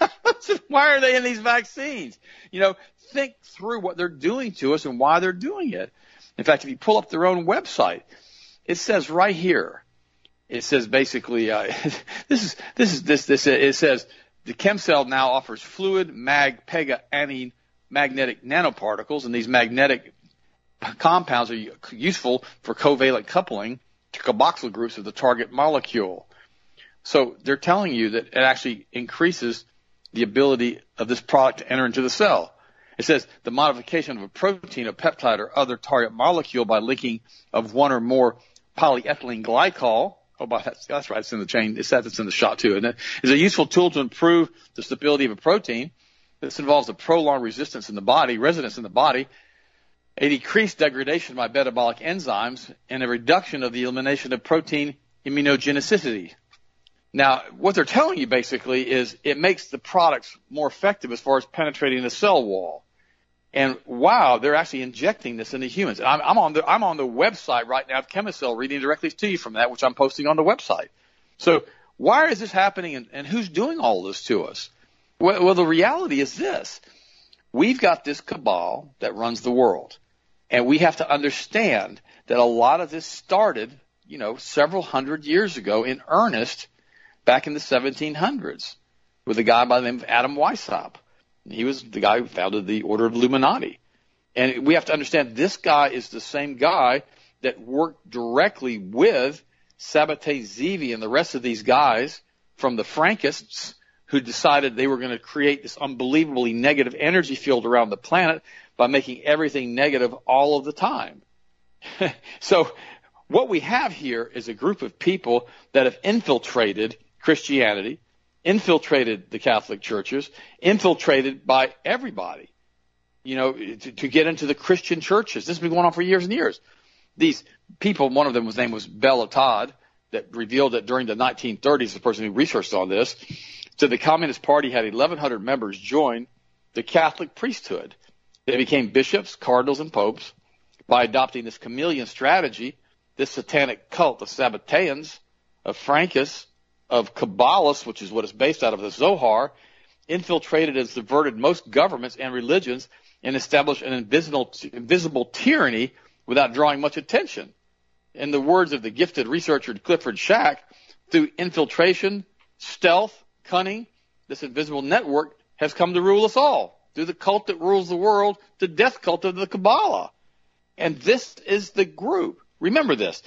why 0.68 0.96
are 0.96 1.00
they 1.00 1.16
in 1.16 1.22
these 1.22 1.38
vaccines? 1.38 2.18
You 2.50 2.60
know, 2.60 2.76
think 3.12 3.34
through 3.42 3.80
what 3.80 3.96
they're 3.96 4.08
doing 4.08 4.52
to 4.52 4.74
us 4.74 4.84
and 4.84 4.98
why 4.98 5.20
they're 5.20 5.32
doing 5.32 5.72
it. 5.72 5.92
In 6.36 6.44
fact, 6.44 6.64
if 6.64 6.70
you 6.70 6.76
pull 6.76 6.98
up 6.98 7.08
their 7.08 7.24
own 7.24 7.46
website, 7.46 8.02
it 8.64 8.76
says 8.76 9.08
right 9.08 9.34
here, 9.34 9.82
it 10.48 10.64
says 10.64 10.86
basically, 10.86 11.50
uh, 11.50 11.72
this 12.28 12.42
is, 12.42 12.56
this 12.74 12.92
is, 12.92 13.02
this, 13.04 13.26
this, 13.26 13.46
it 13.46 13.74
says 13.74 14.06
the 14.48 14.54
Chemicell 14.54 15.06
now 15.06 15.32
offers 15.32 15.60
fluid 15.60 16.08
mag 16.14 16.64
pega 16.64 17.00
anion 17.12 17.52
magnetic 17.90 18.42
nanoparticles, 18.42 19.26
and 19.26 19.34
these 19.34 19.46
magnetic 19.46 20.14
compounds 20.98 21.50
are 21.50 21.66
useful 21.92 22.42
for 22.62 22.74
covalent 22.74 23.26
coupling 23.26 23.78
to 24.12 24.20
carboxyl 24.20 24.72
groups 24.72 24.96
of 24.96 25.04
the 25.04 25.12
target 25.12 25.52
molecule. 25.52 26.26
So 27.02 27.36
they're 27.44 27.58
telling 27.58 27.92
you 27.92 28.10
that 28.10 28.28
it 28.28 28.38
actually 28.38 28.86
increases 28.90 29.66
the 30.14 30.22
ability 30.22 30.80
of 30.96 31.08
this 31.08 31.20
product 31.20 31.58
to 31.58 31.70
enter 31.70 31.84
into 31.84 32.00
the 32.00 32.08
cell. 32.08 32.54
It 32.96 33.04
says 33.04 33.26
the 33.44 33.50
modification 33.50 34.16
of 34.16 34.22
a 34.22 34.28
protein, 34.28 34.86
a 34.86 34.94
peptide, 34.94 35.40
or 35.40 35.56
other 35.58 35.76
target 35.76 36.14
molecule 36.14 36.64
by 36.64 36.78
linking 36.78 37.20
of 37.52 37.74
one 37.74 37.92
or 37.92 38.00
more 38.00 38.38
polyethylene 38.78 39.44
glycol. 39.44 40.14
Oh, 40.40 40.46
that's, 40.46 40.86
that's 40.86 41.10
right. 41.10 41.20
It's 41.20 41.32
in 41.32 41.40
the 41.40 41.46
chain. 41.46 41.76
It 41.78 41.84
says 41.84 42.06
it's 42.06 42.18
in 42.18 42.26
the 42.26 42.32
shot 42.32 42.58
too. 42.58 42.76
And 42.76 42.86
it 42.86 42.96
is 43.22 43.30
a 43.30 43.36
useful 43.36 43.66
tool 43.66 43.90
to 43.90 44.00
improve 44.00 44.50
the 44.74 44.82
stability 44.82 45.24
of 45.24 45.32
a 45.32 45.36
protein. 45.36 45.90
This 46.40 46.60
involves 46.60 46.88
a 46.88 46.94
prolonged 46.94 47.42
resistance 47.42 47.88
in 47.88 47.96
the 47.96 48.00
body, 48.00 48.38
residence 48.38 48.76
in 48.76 48.84
the 48.84 48.88
body, 48.88 49.26
a 50.16 50.28
decreased 50.28 50.78
degradation 50.78 51.34
by 51.34 51.48
metabolic 51.48 51.98
enzymes, 51.98 52.72
and 52.88 53.02
a 53.02 53.08
reduction 53.08 53.64
of 53.64 53.72
the 53.72 53.82
elimination 53.82 54.32
of 54.32 54.44
protein 54.44 54.94
immunogenicity. 55.26 56.32
Now, 57.12 57.42
what 57.56 57.74
they're 57.74 57.84
telling 57.84 58.18
you 58.18 58.26
basically 58.26 58.88
is 58.88 59.16
it 59.24 59.38
makes 59.38 59.68
the 59.68 59.78
products 59.78 60.36
more 60.50 60.68
effective 60.68 61.10
as 61.10 61.20
far 61.20 61.38
as 61.38 61.46
penetrating 61.46 62.02
the 62.02 62.10
cell 62.10 62.44
wall. 62.44 62.84
And 63.54 63.78
wow, 63.86 64.38
they're 64.38 64.54
actually 64.54 64.82
injecting 64.82 65.36
this 65.36 65.54
into 65.54 65.66
humans. 65.66 66.00
I'm, 66.00 66.20
I'm 66.22 66.38
on 66.38 66.52
the 66.52 66.68
I'm 66.68 66.82
on 66.82 66.96
the 66.96 67.06
website 67.06 67.66
right 67.66 67.88
now 67.88 67.98
of 67.98 68.08
Chemicell, 68.08 68.56
reading 68.56 68.80
directly 68.80 69.10
to 69.10 69.28
you 69.28 69.38
from 69.38 69.54
that, 69.54 69.70
which 69.70 69.82
I'm 69.82 69.94
posting 69.94 70.26
on 70.26 70.36
the 70.36 70.44
website. 70.44 70.88
So 71.38 71.64
why 71.96 72.28
is 72.28 72.40
this 72.40 72.52
happening, 72.52 72.94
and, 72.94 73.06
and 73.12 73.26
who's 73.26 73.48
doing 73.48 73.80
all 73.80 74.02
this 74.02 74.24
to 74.24 74.44
us? 74.44 74.70
Well, 75.18 75.42
well, 75.42 75.54
the 75.54 75.64
reality 75.64 76.20
is 76.20 76.36
this: 76.36 76.80
we've 77.52 77.80
got 77.80 78.04
this 78.04 78.20
cabal 78.20 78.94
that 79.00 79.14
runs 79.14 79.40
the 79.40 79.50
world, 79.50 79.96
and 80.50 80.66
we 80.66 80.78
have 80.78 80.96
to 80.96 81.10
understand 81.10 82.00
that 82.26 82.38
a 82.38 82.44
lot 82.44 82.80
of 82.82 82.90
this 82.90 83.06
started, 83.06 83.72
you 84.06 84.18
know, 84.18 84.36
several 84.36 84.82
hundred 84.82 85.24
years 85.24 85.56
ago 85.56 85.84
in 85.84 86.02
earnest 86.06 86.68
back 87.24 87.46
in 87.46 87.54
the 87.54 87.60
1700s 87.60 88.76
with 89.26 89.38
a 89.38 89.42
guy 89.42 89.64
by 89.64 89.80
the 89.80 89.86
name 89.86 89.96
of 90.00 90.04
Adam 90.04 90.36
Weishaupt. 90.36 90.94
He 91.50 91.64
was 91.64 91.82
the 91.82 92.00
guy 92.00 92.20
who 92.20 92.26
founded 92.26 92.66
the 92.66 92.82
Order 92.82 93.06
of 93.06 93.14
Illuminati. 93.14 93.78
And 94.34 94.66
we 94.66 94.74
have 94.74 94.84
to 94.86 94.92
understand 94.92 95.34
this 95.34 95.56
guy 95.56 95.88
is 95.88 96.08
the 96.08 96.20
same 96.20 96.56
guy 96.56 97.02
that 97.42 97.60
worked 97.60 98.08
directly 98.08 98.78
with 98.78 99.42
Sabbatai 99.78 100.44
Zevi 100.44 100.92
and 100.92 101.02
the 101.02 101.08
rest 101.08 101.34
of 101.34 101.42
these 101.42 101.62
guys 101.62 102.20
from 102.56 102.76
the 102.76 102.82
Frankists 102.82 103.74
who 104.06 104.20
decided 104.20 104.74
they 104.74 104.86
were 104.86 104.96
going 104.96 105.10
to 105.10 105.18
create 105.18 105.62
this 105.62 105.76
unbelievably 105.76 106.52
negative 106.52 106.94
energy 106.98 107.34
field 107.34 107.66
around 107.66 107.90
the 107.90 107.96
planet 107.96 108.42
by 108.76 108.86
making 108.86 109.22
everything 109.22 109.74
negative 109.74 110.14
all 110.26 110.58
of 110.58 110.64
the 110.64 110.72
time. 110.72 111.22
so 112.40 112.72
what 113.28 113.48
we 113.48 113.60
have 113.60 113.92
here 113.92 114.28
is 114.34 114.48
a 114.48 114.54
group 114.54 114.82
of 114.82 114.98
people 114.98 115.48
that 115.72 115.84
have 115.84 115.98
infiltrated 116.02 116.96
Christianity, 117.20 118.00
infiltrated 118.48 119.30
the 119.30 119.38
Catholic 119.38 119.82
churches, 119.82 120.30
infiltrated 120.58 121.46
by 121.46 121.74
everybody, 121.84 122.48
you 123.22 123.36
know, 123.36 123.52
to, 123.52 123.76
to 123.76 124.08
get 124.08 124.26
into 124.26 124.46
the 124.46 124.54
Christian 124.54 125.02
churches. 125.02 125.44
This 125.44 125.58
has 125.58 125.60
been 125.60 125.70
going 125.70 125.84
on 125.84 125.92
for 125.92 126.00
years 126.00 126.24
and 126.24 126.32
years. 126.32 126.58
These 127.18 127.44
people, 127.78 128.08
one 128.08 128.26
of 128.26 128.32
them 128.32 128.46
was 128.46 128.56
name 128.56 128.70
was 128.70 128.86
Bella 128.86 129.28
Dodd, 129.28 129.74
that 130.12 130.34
revealed 130.34 130.72
that 130.72 130.86
during 130.86 131.06
the 131.06 131.14
1930s, 131.14 131.92
the 131.92 132.00
person 132.00 132.24
who 132.24 132.30
researched 132.30 132.72
on 132.72 132.88
this, 132.88 133.16
so 133.76 133.86
the 133.86 133.98
Communist 133.98 134.40
Party 134.40 134.70
had 134.70 134.84
1,100 134.84 135.40
members 135.40 135.78
join 135.78 136.26
the 136.72 136.82
Catholic 136.82 137.34
priesthood. 137.34 137.94
They 138.46 138.56
became 138.56 138.88
bishops, 138.88 139.36
cardinals, 139.36 139.80
and 139.80 139.92
popes 139.92 140.32
by 140.86 141.04
adopting 141.04 141.44
this 141.44 141.58
chameleon 141.58 142.06
strategy. 142.06 142.78
This 143.16 143.30
satanic 143.30 143.90
cult, 143.90 144.22
of 144.22 144.28
Sabbatarians 144.28 145.18
of 145.66 145.76
Frankists, 145.76 146.46
of 146.90 147.14
Kabbalists, 147.14 147.86
which 147.86 148.02
is 148.02 148.10
what 148.10 148.24
is 148.24 148.32
based 148.32 148.62
out 148.62 148.74
of 148.74 148.80
the 148.80 148.90
Zohar, 148.90 149.52
infiltrated 150.06 150.76
and 150.76 150.88
subverted 150.88 151.36
most 151.36 151.70
governments 151.70 152.16
and 152.16 152.32
religions 152.32 152.88
and 153.22 153.36
established 153.36 153.82
an 153.82 153.92
invisible, 153.92 154.52
invisible 154.72 155.26
tyranny 155.26 155.92
without 156.26 156.54
drawing 156.54 156.80
much 156.80 156.96
attention. 156.96 157.52
In 158.14 158.30
the 158.30 158.40
words 158.40 158.72
of 158.72 158.82
the 158.82 158.90
gifted 158.90 159.28
researcher 159.28 159.74
Clifford 159.74 160.18
Shack, 160.18 160.62
through 161.10 161.30
infiltration, 161.38 162.24
stealth, 162.58 163.14
cunning, 163.44 163.86
this 164.28 164.42
invisible 164.42 164.82
network 164.82 165.36
has 165.56 165.74
come 165.74 165.94
to 165.94 166.02
rule 166.02 166.24
us 166.24 166.36
all. 166.36 166.78
Through 166.94 167.06
the 167.06 167.14
cult 167.14 167.46
that 167.46 167.60
rules 167.60 167.88
the 167.88 167.96
world, 167.96 168.38
the 168.58 168.68
death 168.68 169.02
cult 169.02 169.24
of 169.24 169.36
the 169.36 169.46
Kabbalah. 169.46 170.10
And 170.76 170.98
this 170.98 171.34
is 171.46 171.70
the 171.70 171.84
group. 171.84 172.40
Remember 172.60 172.94
this. 172.94 173.22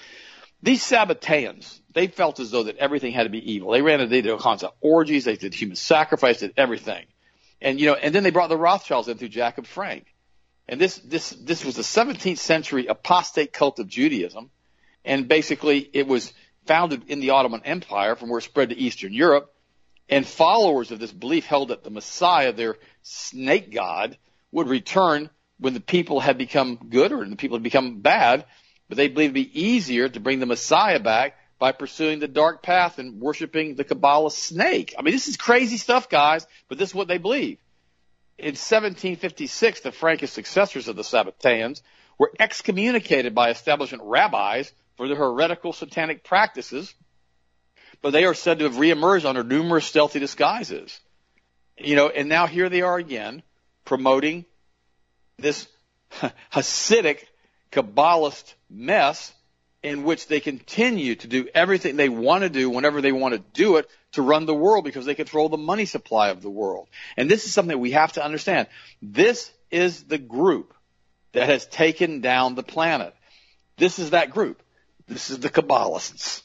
These 0.61 0.83
Sabbatarians, 0.83 1.80
they 1.93 2.07
felt 2.07 2.39
as 2.39 2.51
though 2.51 2.63
that 2.63 2.77
everything 2.77 3.11
had 3.11 3.23
to 3.23 3.29
be 3.29 3.53
evil. 3.53 3.71
They 3.71 3.81
ran 3.81 3.99
into, 3.99 4.11
they 4.11 4.21
did 4.21 4.31
all 4.31 4.39
kinds 4.39 4.63
of 4.63 4.71
orgies, 4.81 5.25
they 5.25 5.35
did 5.35 5.53
human 5.53 5.75
sacrifice, 5.75 6.39
did 6.39 6.53
everything. 6.57 7.05
And 7.61 7.79
you 7.79 7.87
know, 7.87 7.95
and 7.95 8.13
then 8.15 8.23
they 8.23 8.31
brought 8.31 8.49
the 8.49 8.57
Rothschilds 8.57 9.07
in 9.07 9.17
through 9.17 9.29
Jacob 9.29 9.67
Frank. 9.67 10.05
And 10.67 10.79
this 10.79 10.97
this 10.99 11.31
this 11.31 11.65
was 11.65 11.75
the 11.75 11.81
17th 11.81 12.37
century 12.37 12.87
apostate 12.87 13.53
cult 13.53 13.79
of 13.79 13.87
Judaism, 13.87 14.49
and 15.03 15.27
basically 15.27 15.79
it 15.93 16.07
was 16.07 16.33
founded 16.65 17.09
in 17.09 17.19
the 17.19 17.31
Ottoman 17.31 17.61
Empire, 17.65 18.15
from 18.15 18.29
where 18.29 18.39
it 18.39 18.43
spread 18.43 18.69
to 18.69 18.77
Eastern 18.77 19.13
Europe. 19.13 19.53
And 20.07 20.25
followers 20.25 20.91
of 20.91 20.99
this 20.99 21.11
belief 21.11 21.45
held 21.45 21.69
that 21.69 21.83
the 21.83 21.89
Messiah, 21.89 22.51
their 22.51 22.77
snake 23.01 23.71
god, 23.71 24.17
would 24.51 24.67
return 24.67 25.29
when 25.57 25.73
the 25.73 25.79
people 25.79 26.19
had 26.19 26.37
become 26.37 26.77
good 26.89 27.11
or 27.11 27.27
the 27.27 27.35
people 27.35 27.57
had 27.57 27.63
become 27.63 28.01
bad, 28.01 28.45
but 28.89 28.97
they 28.97 29.07
believed 29.07 29.35
it'd 29.37 29.51
be 29.51 29.61
easier 29.61 30.09
to 30.09 30.19
bring 30.19 30.39
the 30.39 30.45
Messiah 30.45 30.99
back 30.99 31.35
by 31.61 31.71
pursuing 31.71 32.17
the 32.17 32.27
dark 32.27 32.63
path 32.63 32.97
and 32.97 33.21
worshiping 33.21 33.75
the 33.75 33.83
Kabbalah 33.83 34.31
snake. 34.31 34.95
I 34.97 35.03
mean, 35.03 35.13
this 35.13 35.27
is 35.27 35.37
crazy 35.37 35.77
stuff, 35.77 36.09
guys, 36.09 36.47
but 36.67 36.79
this 36.79 36.89
is 36.89 36.95
what 36.95 37.07
they 37.07 37.19
believe. 37.19 37.59
In 38.39 38.55
1756, 38.55 39.81
the 39.81 39.91
Frankish 39.91 40.31
successors 40.31 40.87
of 40.87 40.95
the 40.95 41.03
Sabbatarians 41.03 41.83
were 42.17 42.31
excommunicated 42.39 43.35
by 43.35 43.51
establishment 43.51 44.01
rabbis 44.03 44.73
for 44.97 45.07
their 45.07 45.15
heretical 45.15 45.71
satanic 45.71 46.23
practices, 46.23 46.95
but 48.01 48.09
they 48.09 48.25
are 48.25 48.33
said 48.33 48.57
to 48.57 48.65
have 48.65 48.77
reemerged 48.77 49.25
under 49.25 49.43
numerous 49.43 49.85
stealthy 49.85 50.17
disguises. 50.17 50.99
You 51.77 51.95
know, 51.95 52.09
and 52.09 52.27
now 52.27 52.47
here 52.47 52.69
they 52.69 52.81
are 52.81 52.97
again 52.97 53.43
promoting 53.85 54.45
this 55.37 55.67
Hasidic 56.51 57.19
Kabbalist 57.71 58.55
mess 58.67 59.31
in 59.83 60.03
which 60.03 60.27
they 60.27 60.39
continue 60.39 61.15
to 61.15 61.27
do 61.27 61.47
everything 61.55 61.95
they 61.95 62.09
want 62.09 62.43
to 62.43 62.49
do 62.49 62.69
whenever 62.69 63.01
they 63.01 63.11
want 63.11 63.33
to 63.33 63.39
do 63.53 63.77
it 63.77 63.89
to 64.11 64.21
run 64.21 64.45
the 64.45 64.53
world 64.53 64.83
because 64.83 65.05
they 65.05 65.15
control 65.15 65.49
the 65.49 65.57
money 65.57 65.85
supply 65.85 66.29
of 66.29 66.41
the 66.41 66.49
world. 66.49 66.87
And 67.17 67.29
this 67.29 67.45
is 67.45 67.53
something 67.53 67.79
we 67.79 67.91
have 67.91 68.13
to 68.13 68.23
understand. 68.23 68.67
This 69.01 69.51
is 69.71 70.03
the 70.03 70.19
group 70.19 70.73
that 71.31 71.49
has 71.49 71.65
taken 71.65 72.21
down 72.21 72.55
the 72.55 72.63
planet. 72.63 73.15
This 73.77 73.97
is 73.97 74.11
that 74.11 74.29
group. 74.29 74.61
This 75.07 75.29
is 75.29 75.39
the 75.39 75.49
Kabbalists. 75.49 76.43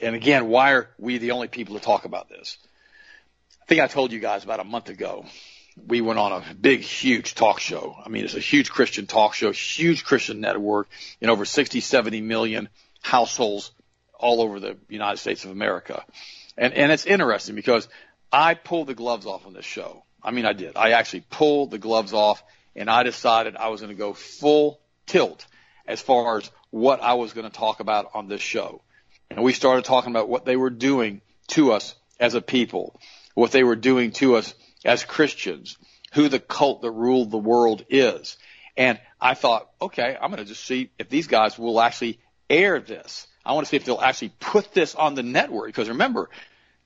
And 0.00 0.16
again, 0.16 0.48
why 0.48 0.72
are 0.72 0.88
we 0.98 1.18
the 1.18 1.30
only 1.30 1.48
people 1.48 1.78
to 1.78 1.84
talk 1.84 2.04
about 2.04 2.28
this? 2.28 2.58
I 3.62 3.66
think 3.66 3.80
I 3.80 3.86
told 3.86 4.12
you 4.12 4.18
guys 4.18 4.42
about 4.42 4.60
a 4.60 4.64
month 4.64 4.88
ago 4.88 5.24
we 5.76 6.00
went 6.00 6.18
on 6.18 6.32
a 6.32 6.54
big, 6.54 6.80
huge 6.80 7.34
talk 7.34 7.60
show. 7.60 7.96
I 8.04 8.08
mean, 8.08 8.24
it's 8.24 8.34
a 8.34 8.40
huge 8.40 8.70
Christian 8.70 9.06
talk 9.06 9.34
show, 9.34 9.52
huge 9.52 10.04
Christian 10.04 10.40
network 10.40 10.88
in 11.20 11.30
over 11.30 11.44
60, 11.44 11.80
70 11.80 12.20
million 12.20 12.68
households 13.02 13.72
all 14.14 14.40
over 14.40 14.60
the 14.60 14.76
United 14.88 15.18
States 15.18 15.44
of 15.44 15.50
America. 15.50 16.04
And, 16.56 16.72
and 16.74 16.92
it's 16.92 17.06
interesting 17.06 17.54
because 17.54 17.88
I 18.32 18.54
pulled 18.54 18.86
the 18.86 18.94
gloves 18.94 19.26
off 19.26 19.46
on 19.46 19.52
this 19.52 19.64
show. 19.64 20.04
I 20.22 20.30
mean, 20.30 20.46
I 20.46 20.52
did. 20.52 20.76
I 20.76 20.92
actually 20.92 21.24
pulled 21.28 21.70
the 21.70 21.78
gloves 21.78 22.12
off 22.12 22.42
and 22.76 22.88
I 22.88 23.02
decided 23.02 23.56
I 23.56 23.68
was 23.68 23.80
going 23.80 23.94
to 23.94 23.98
go 23.98 24.14
full 24.14 24.80
tilt 25.06 25.46
as 25.86 26.00
far 26.00 26.38
as 26.38 26.50
what 26.70 27.02
I 27.02 27.14
was 27.14 27.32
going 27.32 27.48
to 27.48 27.56
talk 27.56 27.80
about 27.80 28.10
on 28.14 28.28
this 28.28 28.40
show. 28.40 28.82
And 29.30 29.42
we 29.42 29.52
started 29.52 29.84
talking 29.84 30.10
about 30.10 30.28
what 30.28 30.44
they 30.44 30.56
were 30.56 30.70
doing 30.70 31.20
to 31.48 31.72
us 31.72 31.94
as 32.18 32.34
a 32.34 32.40
people, 32.40 32.98
what 33.34 33.52
they 33.52 33.64
were 33.64 33.76
doing 33.76 34.12
to 34.12 34.36
us 34.36 34.54
as 34.84 35.04
Christians, 35.04 35.76
who 36.12 36.28
the 36.28 36.38
cult 36.38 36.82
that 36.82 36.90
ruled 36.90 37.30
the 37.30 37.38
world 37.38 37.84
is. 37.88 38.36
And 38.76 39.00
I 39.20 39.34
thought, 39.34 39.70
okay, 39.80 40.16
I'm 40.20 40.30
going 40.30 40.42
to 40.42 40.48
just 40.48 40.64
see 40.64 40.90
if 40.98 41.08
these 41.08 41.26
guys 41.26 41.58
will 41.58 41.80
actually 41.80 42.18
air 42.50 42.80
this. 42.80 43.26
I 43.44 43.52
want 43.52 43.66
to 43.66 43.70
see 43.70 43.76
if 43.76 43.84
they'll 43.84 44.00
actually 44.00 44.32
put 44.40 44.72
this 44.72 44.94
on 44.94 45.14
the 45.14 45.22
network. 45.22 45.66
Because 45.66 45.88
remember, 45.88 46.30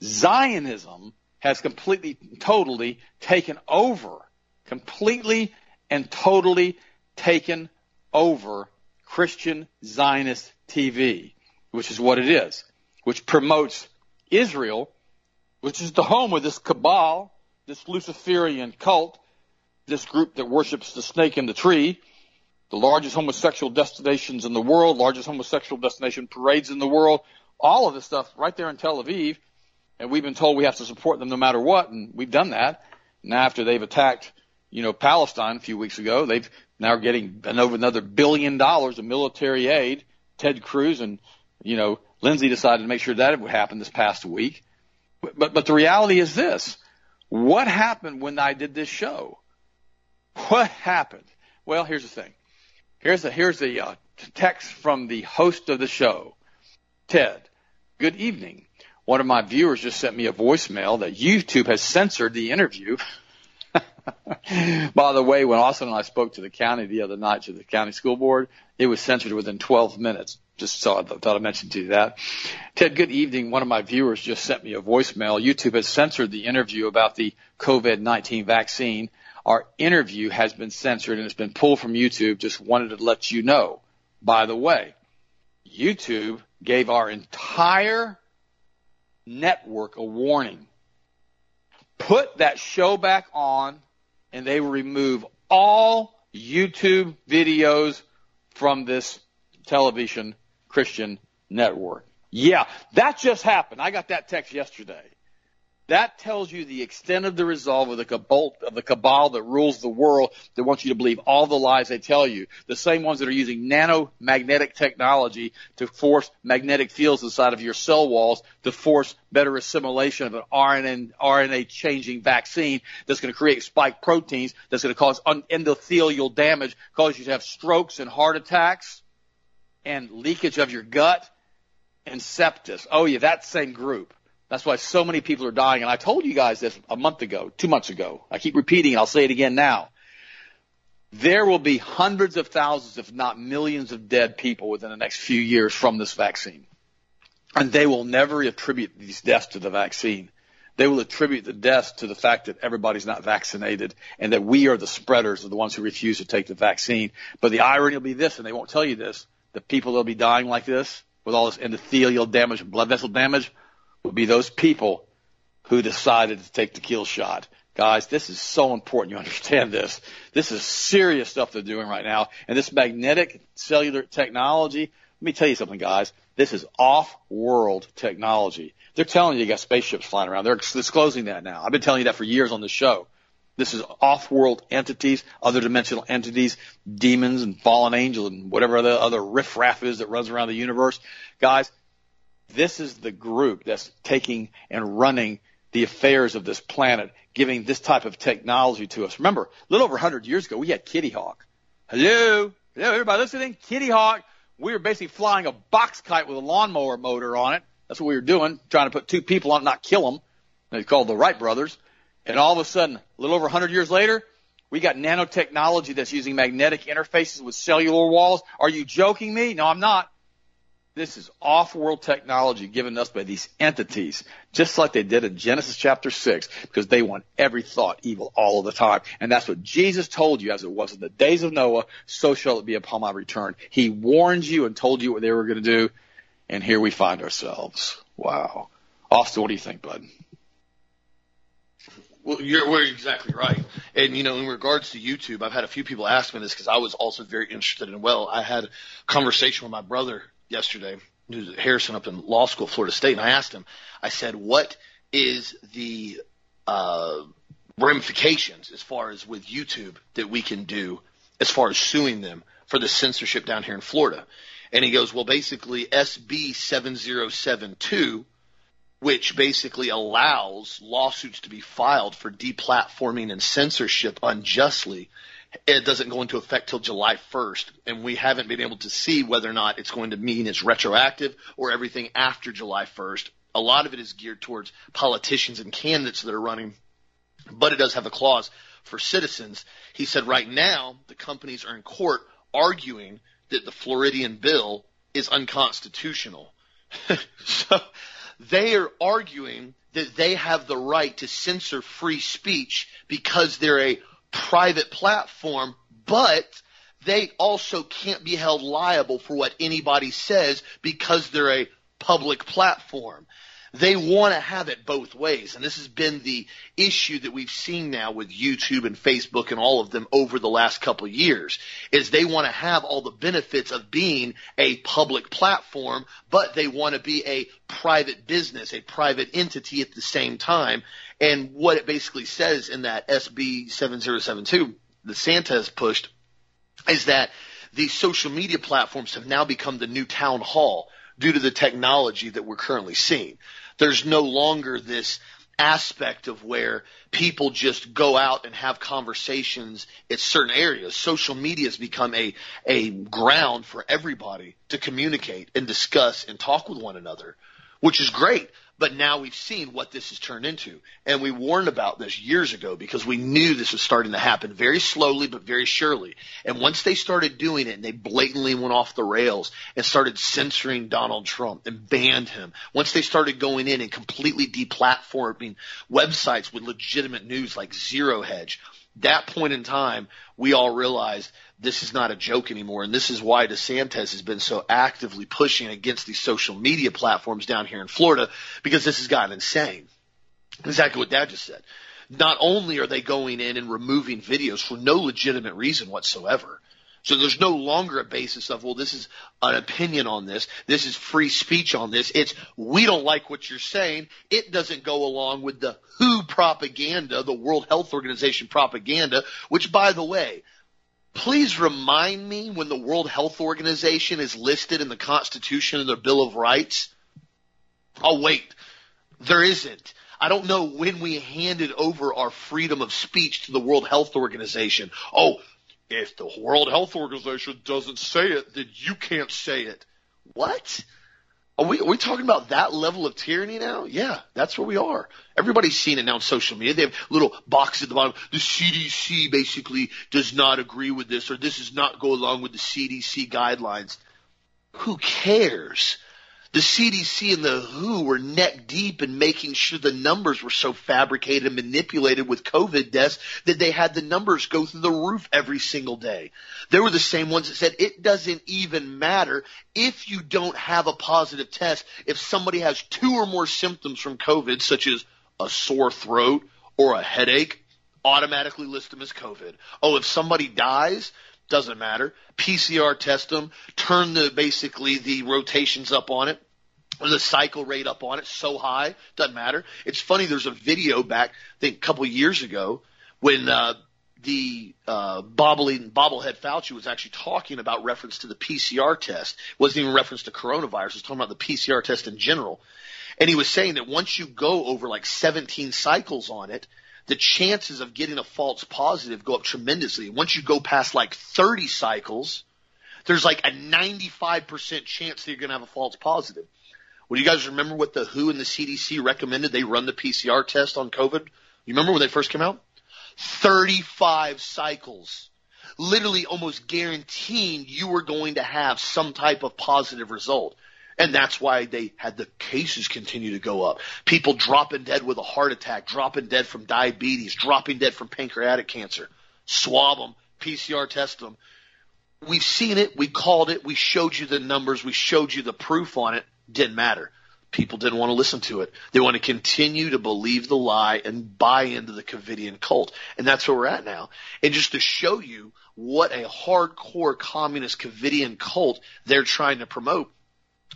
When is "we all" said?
380.36-380.74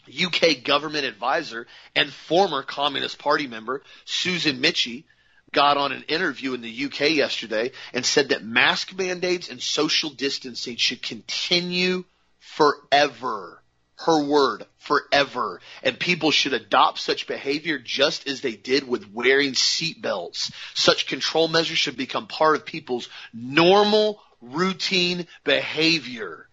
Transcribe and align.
UK 0.09 0.65
government 0.65 1.05
advisor 1.05 1.67
and 1.95 2.13
former 2.13 2.63
Communist 2.63 3.19
Party 3.19 3.47
member 3.47 3.83
Susan 4.05 4.61
Michie 4.61 5.05
got 5.53 5.77
on 5.77 5.93
an 5.93 6.05
interview 6.09 6.55
in 6.55 6.63
the 6.63 6.85
UK 6.87 7.11
yesterday 7.11 7.73
and 7.93 8.05
said 8.05 8.31
that 8.31 8.45
mask 8.45 8.97
mandates 8.97 9.51
and 9.51 9.61
social 9.63 10.11
distancing 10.11 10.77
should 10.77 11.03
continue 11.03 12.05
forever. 12.39 13.59
her 14.05 14.25
word 14.25 14.65
forever. 14.79 15.61
And 15.85 15.97
people 15.97 16.33
should 16.33 16.55
adopt 16.55 16.99
such 16.99 17.29
behavior 17.29 17.79
just 17.79 18.27
as 18.27 18.41
they 18.41 18.57
did 18.57 18.89
with 18.89 19.13
wearing 19.13 19.53
seatbelts. 19.53 20.53
Such 20.75 21.07
control 21.07 21.47
measures 21.47 21.79
should 21.79 21.97
become 21.97 22.27
part 22.27 22.57
of 22.57 22.65
people's 22.65 23.09
normal 23.33 24.21
routine 24.41 25.29
behavior. 25.45 26.49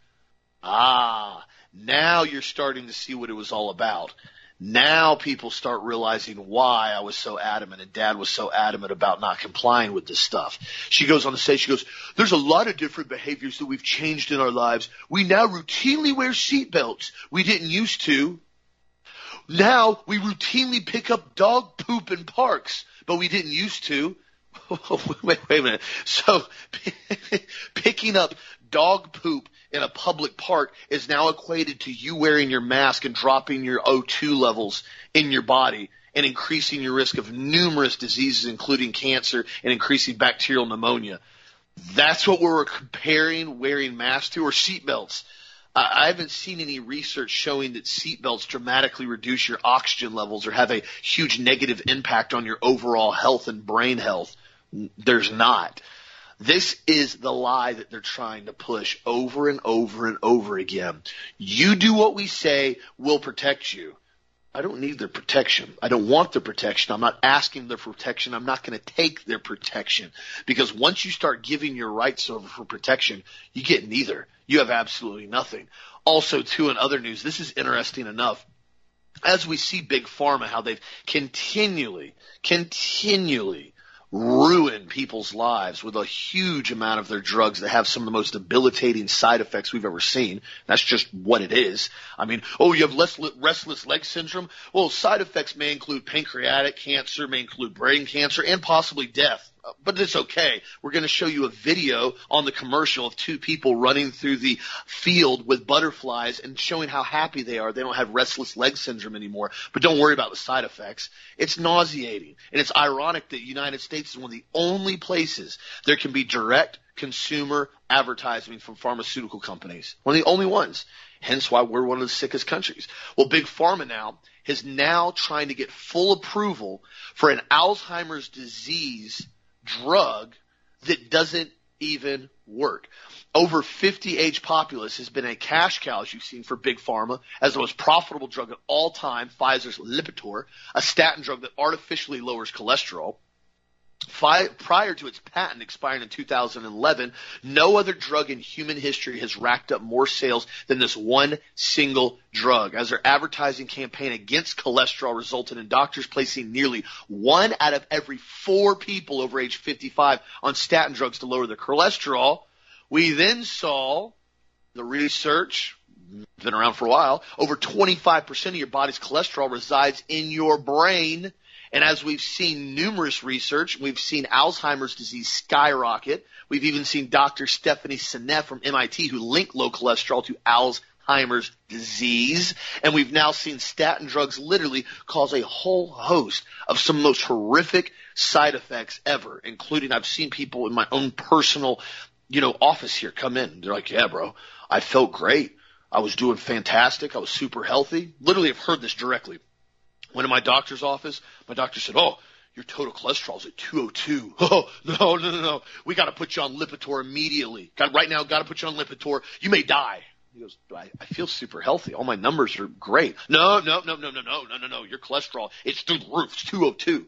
Ah, 0.61 1.43
now 1.73 2.23
you're 2.23 2.41
starting 2.41 2.87
to 2.87 2.93
see 2.93 3.15
what 3.15 3.29
it 3.29 3.33
was 3.33 3.51
all 3.51 3.69
about. 3.69 4.13
Now 4.59 5.15
people 5.15 5.51
start 5.51 5.83
realizing 5.83 6.35
why 6.35 6.91
I 6.91 6.99
was 6.99 7.15
so 7.15 7.39
adamant 7.39 7.81
and 7.81 7.93
dad 7.93 8.17
was 8.17 8.29
so 8.29 8.51
adamant 8.51 8.91
about 8.91 9.21
not 9.21 9.39
complying 9.39 9.93
with 9.93 10.05
this 10.05 10.19
stuff. 10.19 10.59
She 10.89 11.07
goes 11.07 11.25
on 11.25 11.31
to 11.31 11.37
say, 11.37 11.55
she 11.55 11.69
goes, 11.69 11.85
there's 12.17 12.33
a 12.33 12.37
lot 12.37 12.67
of 12.67 12.75
different 12.75 13.09
behaviors 13.09 13.59
that 13.59 13.67
we've 13.67 13.83
changed 13.83 14.33
in 14.33 14.41
our 14.41 14.51
lives. 14.51 14.89
We 15.07 15.23
now 15.23 15.47
routinely 15.47 16.13
wear 16.13 16.31
seatbelts. 16.31 17.11
We 17.31 17.43
didn't 17.43 17.69
used 17.69 18.01
to. 18.01 18.41
Now 19.47 20.01
we 20.05 20.19
routinely 20.19 20.85
pick 20.85 21.09
up 21.09 21.35
dog 21.35 21.77
poop 21.77 22.11
in 22.11 22.25
parks, 22.25 22.83
but 23.05 23.15
we 23.15 23.29
didn't 23.29 23.51
used 23.51 23.85
to. 23.85 24.17
wait, 25.23 25.39
wait 25.49 25.59
a 25.59 25.63
minute. 25.63 25.81
So 26.03 26.43
picking 27.75 28.17
up 28.17 28.35
dog 28.71 29.13
poop 29.13 29.49
in 29.71 29.83
a 29.83 29.89
public 29.89 30.37
park 30.37 30.73
is 30.89 31.09
now 31.09 31.29
equated 31.29 31.81
to 31.81 31.91
you 31.91 32.15
wearing 32.15 32.49
your 32.49 32.61
mask 32.61 33.05
and 33.05 33.15
dropping 33.15 33.63
your 33.63 33.81
O2 33.81 34.37
levels 34.37 34.83
in 35.13 35.31
your 35.31 35.41
body 35.41 35.89
and 36.15 36.25
increasing 36.25 36.81
your 36.81 36.93
risk 36.93 37.17
of 37.17 37.31
numerous 37.31 37.95
diseases, 37.95 38.45
including 38.45 38.91
cancer 38.91 39.45
and 39.63 39.71
increasing 39.71 40.17
bacterial 40.17 40.65
pneumonia. 40.65 41.19
That's 41.93 42.27
what 42.27 42.41
we're 42.41 42.65
comparing 42.65 43.59
wearing 43.59 43.95
masks 43.95 44.31
to 44.31 44.43
or 44.43 44.51
seatbelts. 44.51 45.23
I 45.75 46.07
haven't 46.07 46.31
seen 46.31 46.59
any 46.59 46.79
research 46.79 47.29
showing 47.29 47.73
that 47.73 47.85
seatbelts 47.85 48.47
dramatically 48.47 49.05
reduce 49.05 49.47
your 49.47 49.59
oxygen 49.63 50.13
levels 50.13 50.47
or 50.47 50.51
have 50.51 50.71
a 50.71 50.81
huge 51.01 51.39
negative 51.39 51.83
impact 51.87 52.33
on 52.33 52.45
your 52.45 52.57
overall 52.61 53.11
health 53.11 53.47
and 53.47 53.65
brain 53.65 53.99
health. 53.99 54.35
There's 54.97 55.31
not. 55.31 55.81
This 56.39 56.77
is 56.87 57.15
the 57.15 57.33
lie 57.33 57.73
that 57.73 57.89
they're 57.89 57.99
trying 57.99 58.45
to 58.45 58.53
push 58.53 58.97
over 59.05 59.49
and 59.49 59.59
over 59.65 60.07
and 60.07 60.17
over 60.23 60.57
again. 60.57 61.01
You 61.37 61.75
do 61.75 61.93
what 61.93 62.15
we 62.15 62.27
say, 62.27 62.77
we'll 62.97 63.19
protect 63.19 63.73
you. 63.73 63.95
I 64.53 64.61
don't 64.61 64.79
need 64.79 64.97
their 64.97 65.09
protection. 65.09 65.73
I 65.81 65.89
don't 65.89 66.07
want 66.07 66.31
their 66.31 66.41
protection. 66.41 66.93
I'm 66.93 67.01
not 67.01 67.19
asking 67.21 67.67
their 67.67 67.77
protection. 67.77 68.33
I'm 68.33 68.45
not 68.45 68.63
going 68.63 68.79
to 68.79 68.83
take 68.83 69.25
their 69.25 69.37
protection 69.37 70.11
because 70.47 70.73
once 70.73 71.05
you 71.05 71.11
start 71.11 71.43
giving 71.43 71.75
your 71.75 71.91
rights 71.91 72.29
over 72.29 72.47
for 72.47 72.65
protection, 72.65 73.23
you 73.53 73.61
get 73.63 73.87
neither. 73.87 74.27
You 74.47 74.59
have 74.59 74.71
absolutely 74.71 75.27
nothing. 75.27 75.67
Also, 76.03 76.41
too, 76.41 76.69
in 76.69 76.77
other 76.77 76.99
news, 76.99 77.21
this 77.21 77.39
is 77.39 77.53
interesting 77.55 78.07
enough. 78.07 78.43
As 79.23 79.45
we 79.45 79.57
see 79.57 79.81
Big 79.81 80.05
Pharma, 80.05 80.45
how 80.45 80.61
they've 80.61 80.79
continually, 81.05 82.15
continually 82.41 83.73
ruin 84.11 84.87
people's 84.87 85.33
lives 85.33 85.83
with 85.83 85.95
a 85.95 86.03
huge 86.03 86.71
amount 86.71 86.99
of 86.99 87.07
their 87.07 87.19
drugs 87.19 87.59
that 87.59 87.69
have 87.69 87.87
some 87.87 88.03
of 88.03 88.05
the 88.05 88.11
most 88.11 88.33
debilitating 88.33 89.07
side 89.07 89.41
effects 89.41 89.71
we've 89.71 89.85
ever 89.85 89.99
seen. 89.99 90.41
That's 90.65 90.81
just 90.81 91.13
what 91.13 91.41
it 91.41 91.51
is. 91.51 91.89
I 92.17 92.25
mean, 92.25 92.41
oh, 92.59 92.73
you 92.73 92.81
have 92.81 92.95
less 92.95 93.19
restless 93.37 93.85
leg 93.85 94.05
syndrome? 94.05 94.49
Well, 94.73 94.89
side 94.89 95.21
effects 95.21 95.55
may 95.55 95.71
include 95.71 96.05
pancreatic 96.05 96.77
cancer, 96.77 97.27
may 97.27 97.41
include 97.41 97.73
brain 97.73 98.05
cancer, 98.05 98.43
and 98.43 98.61
possibly 98.61 99.05
death 99.05 99.48
but 99.83 99.99
it's 99.99 100.15
okay. 100.15 100.61
We're 100.81 100.91
going 100.91 101.03
to 101.03 101.07
show 101.07 101.25
you 101.25 101.45
a 101.45 101.49
video 101.49 102.13
on 102.29 102.45
the 102.45 102.51
commercial 102.51 103.05
of 103.05 103.15
two 103.15 103.39
people 103.39 103.75
running 103.75 104.11
through 104.11 104.37
the 104.37 104.59
field 104.85 105.45
with 105.45 105.67
butterflies 105.67 106.39
and 106.39 106.57
showing 106.57 106.89
how 106.89 107.03
happy 107.03 107.43
they 107.43 107.59
are. 107.59 107.71
They 107.71 107.81
don't 107.81 107.95
have 107.95 108.11
restless 108.11 108.57
leg 108.57 108.77
syndrome 108.77 109.15
anymore, 109.15 109.51
but 109.73 109.81
don't 109.81 109.99
worry 109.99 110.13
about 110.13 110.31
the 110.31 110.37
side 110.37 110.63
effects. 110.63 111.09
It's 111.37 111.59
nauseating. 111.59 112.35
And 112.51 112.61
it's 112.61 112.71
ironic 112.75 113.29
that 113.29 113.35
the 113.35 113.41
United 113.41 113.81
States 113.81 114.11
is 114.11 114.17
one 114.17 114.25
of 114.25 114.31
the 114.31 114.45
only 114.53 114.97
places 114.97 115.57
there 115.85 115.97
can 115.97 116.11
be 116.11 116.23
direct 116.23 116.79
consumer 116.95 117.69
advertising 117.89 118.59
from 118.59 118.75
pharmaceutical 118.75 119.39
companies. 119.39 119.95
One 120.03 120.15
of 120.15 120.23
the 120.23 120.29
only 120.29 120.45
ones. 120.45 120.85
Hence 121.21 121.51
why 121.51 121.63
we're 121.63 121.83
one 121.83 121.97
of 121.97 122.03
the 122.03 122.09
sickest 122.09 122.47
countries. 122.47 122.87
Well, 123.17 123.27
Big 123.27 123.45
Pharma 123.45 123.87
now 123.87 124.19
is 124.45 124.63
now 124.63 125.11
trying 125.11 125.49
to 125.49 125.53
get 125.53 125.71
full 125.71 126.13
approval 126.13 126.81
for 127.13 127.29
an 127.29 127.41
Alzheimer's 127.51 128.29
disease 128.29 129.27
drug 129.81 130.35
that 130.85 131.09
doesn't 131.09 131.51
even 131.79 132.29
work. 132.47 132.87
Over 133.33 133.61
50 133.61 134.17
age 134.17 134.41
populace 134.41 134.97
has 134.97 135.09
been 135.09 135.25
a 135.25 135.35
cash 135.35 135.79
cow, 135.79 136.01
as 136.01 136.13
you've 136.13 136.23
seen, 136.23 136.43
for 136.43 136.55
Big 136.55 136.79
Pharma 136.79 137.19
as 137.41 137.53
the 137.53 137.59
most 137.59 137.77
profitable 137.77 138.27
drug 138.27 138.51
of 138.51 138.57
all 138.67 138.91
time, 138.91 139.29
Pfizer's 139.39 139.77
Lipitor, 139.77 140.45
a 140.73 140.81
statin 140.81 141.23
drug 141.23 141.41
that 141.41 141.51
artificially 141.57 142.21
lowers 142.21 142.51
cholesterol. 142.51 143.15
Prior 144.07 144.93
to 144.95 145.07
its 145.07 145.19
patent 145.33 145.61
expiring 145.61 146.01
in 146.01 146.09
2011, 146.09 147.13
no 147.43 147.77
other 147.77 147.93
drug 147.93 148.29
in 148.29 148.39
human 148.39 148.77
history 148.77 149.19
has 149.19 149.37
racked 149.37 149.71
up 149.71 149.81
more 149.81 150.07
sales 150.07 150.47
than 150.67 150.79
this 150.79 150.95
one 150.95 151.37
single 151.55 152.19
drug. 152.33 152.75
As 152.75 152.89
their 152.89 153.05
advertising 153.05 153.67
campaign 153.67 154.11
against 154.11 154.57
cholesterol 154.57 155.15
resulted 155.15 155.57
in 155.57 155.67
doctors 155.67 156.07
placing 156.07 156.51
nearly 156.51 156.85
one 157.07 157.53
out 157.59 157.73
of 157.73 157.85
every 157.91 158.17
four 158.17 158.75
people 158.75 159.21
over 159.21 159.39
age 159.39 159.57
55 159.57 160.19
on 160.43 160.55
statin 160.55 160.93
drugs 160.93 161.19
to 161.19 161.25
lower 161.25 161.47
their 161.47 161.57
cholesterol, 161.57 162.43
we 162.89 163.11
then 163.11 163.43
saw 163.43 164.11
the 164.73 164.83
research 164.83 165.77
been 166.43 166.53
around 166.53 166.73
for 166.73 166.85
a 166.85 166.89
while, 166.89 167.23
over 167.37 167.55
25% 167.55 168.45
of 168.47 168.55
your 168.55 168.67
body's 168.67 168.97
cholesterol 168.97 169.51
resides 169.51 170.03
in 170.07 170.31
your 170.31 170.57
brain 170.57 171.31
and 171.71 171.83
as 171.83 172.03
we've 172.03 172.21
seen 172.21 172.73
numerous 172.73 173.23
research, 173.23 173.79
we've 173.79 173.99
seen 173.99 174.25
Alzheimer's 174.25 174.95
disease 174.95 175.29
skyrocket. 175.29 176.25
We've 176.47 176.63
even 176.63 176.83
seen 176.83 177.09
Dr. 177.09 177.45
Stephanie 177.45 177.97
Seneff 177.97 178.45
from 178.45 178.61
MIT 178.63 179.07
who 179.07 179.19
linked 179.19 179.53
low 179.53 179.69
cholesterol 179.69 180.25
to 180.25 180.37
Alzheimer's 180.47 181.51
disease. 181.67 182.55
And 182.83 182.95
we've 182.95 183.11
now 183.11 183.31
seen 183.31 183.59
statin 183.59 184.07
drugs 184.07 184.39
literally 184.39 184.85
cause 185.05 185.33
a 185.33 185.41
whole 185.41 185.87
host 185.87 186.43
of 186.67 186.79
some 186.79 186.95
of 186.97 187.03
the 187.03 187.09
most 187.09 187.21
horrific 187.21 187.91
side 188.15 188.55
effects 188.55 188.99
ever, 189.05 189.39
including 189.43 189.91
I've 189.91 190.07
seen 190.07 190.31
people 190.31 190.65
in 190.65 190.73
my 190.73 190.87
own 190.91 191.11
personal, 191.11 191.81
you 192.29 192.41
know, 192.41 192.55
office 192.59 192.95
here 192.95 193.11
come 193.11 193.37
in. 193.37 193.61
They're 193.61 193.73
like, 193.73 193.91
yeah, 193.91 194.07
bro, 194.07 194.33
I 194.71 194.79
felt 194.79 195.11
great. 195.11 195.55
I 195.91 195.99
was 195.99 196.15
doing 196.15 196.37
fantastic. 196.37 197.15
I 197.15 197.19
was 197.19 197.29
super 197.29 197.63
healthy. 197.63 198.13
Literally, 198.19 198.49
I've 198.49 198.57
heard 198.57 198.81
this 198.81 198.93
directly 198.95 199.39
Went 200.13 200.25
to 200.25 200.29
my 200.29 200.39
doctor's 200.39 200.83
office. 200.83 201.21
My 201.47 201.53
doctor 201.55 201.79
said, 201.79 201.95
"Oh, 201.97 202.17
your 202.55 202.63
total 202.63 202.93
cholesterol's 202.93 203.45
at 203.45 203.57
202." 203.57 204.33
Oh, 204.39 204.69
no, 204.85 205.15
no, 205.15 205.31
no, 205.31 205.41
no. 205.41 205.61
We 205.85 205.95
got 205.95 206.05
to 206.05 206.11
put 206.11 206.35
you 206.35 206.41
on 206.41 206.57
Lipitor 206.57 207.01
immediately. 207.01 207.71
Got 207.75 207.93
right 207.93 208.09
now. 208.09 208.23
Got 208.23 208.39
to 208.39 208.45
put 208.45 208.61
you 208.61 208.67
on 208.67 208.75
Lipitor. 208.75 209.21
You 209.41 209.49
may 209.49 209.63
die. 209.63 210.01
He 210.33 210.41
goes, 210.41 210.57
I, 210.75 210.89
I 211.01 211.05
feel 211.05 211.27
super 211.27 211.59
healthy. 211.59 211.93
All 211.93 212.03
my 212.03 212.15
numbers 212.15 212.59
are 212.59 212.67
great. 212.67 213.15
No, 213.27 213.59
no, 213.59 213.81
no, 213.85 213.95
no, 213.95 214.11
no, 214.11 214.21
no, 214.21 214.43
no, 214.43 214.57
no, 214.57 214.67
no. 214.67 214.83
Your 214.83 214.99
cholesterol, 214.99 215.49
it's 215.65 215.81
through 215.81 215.99
the 215.99 216.05
roof. 216.05 216.33
It's 216.33 216.43
202. 216.45 217.07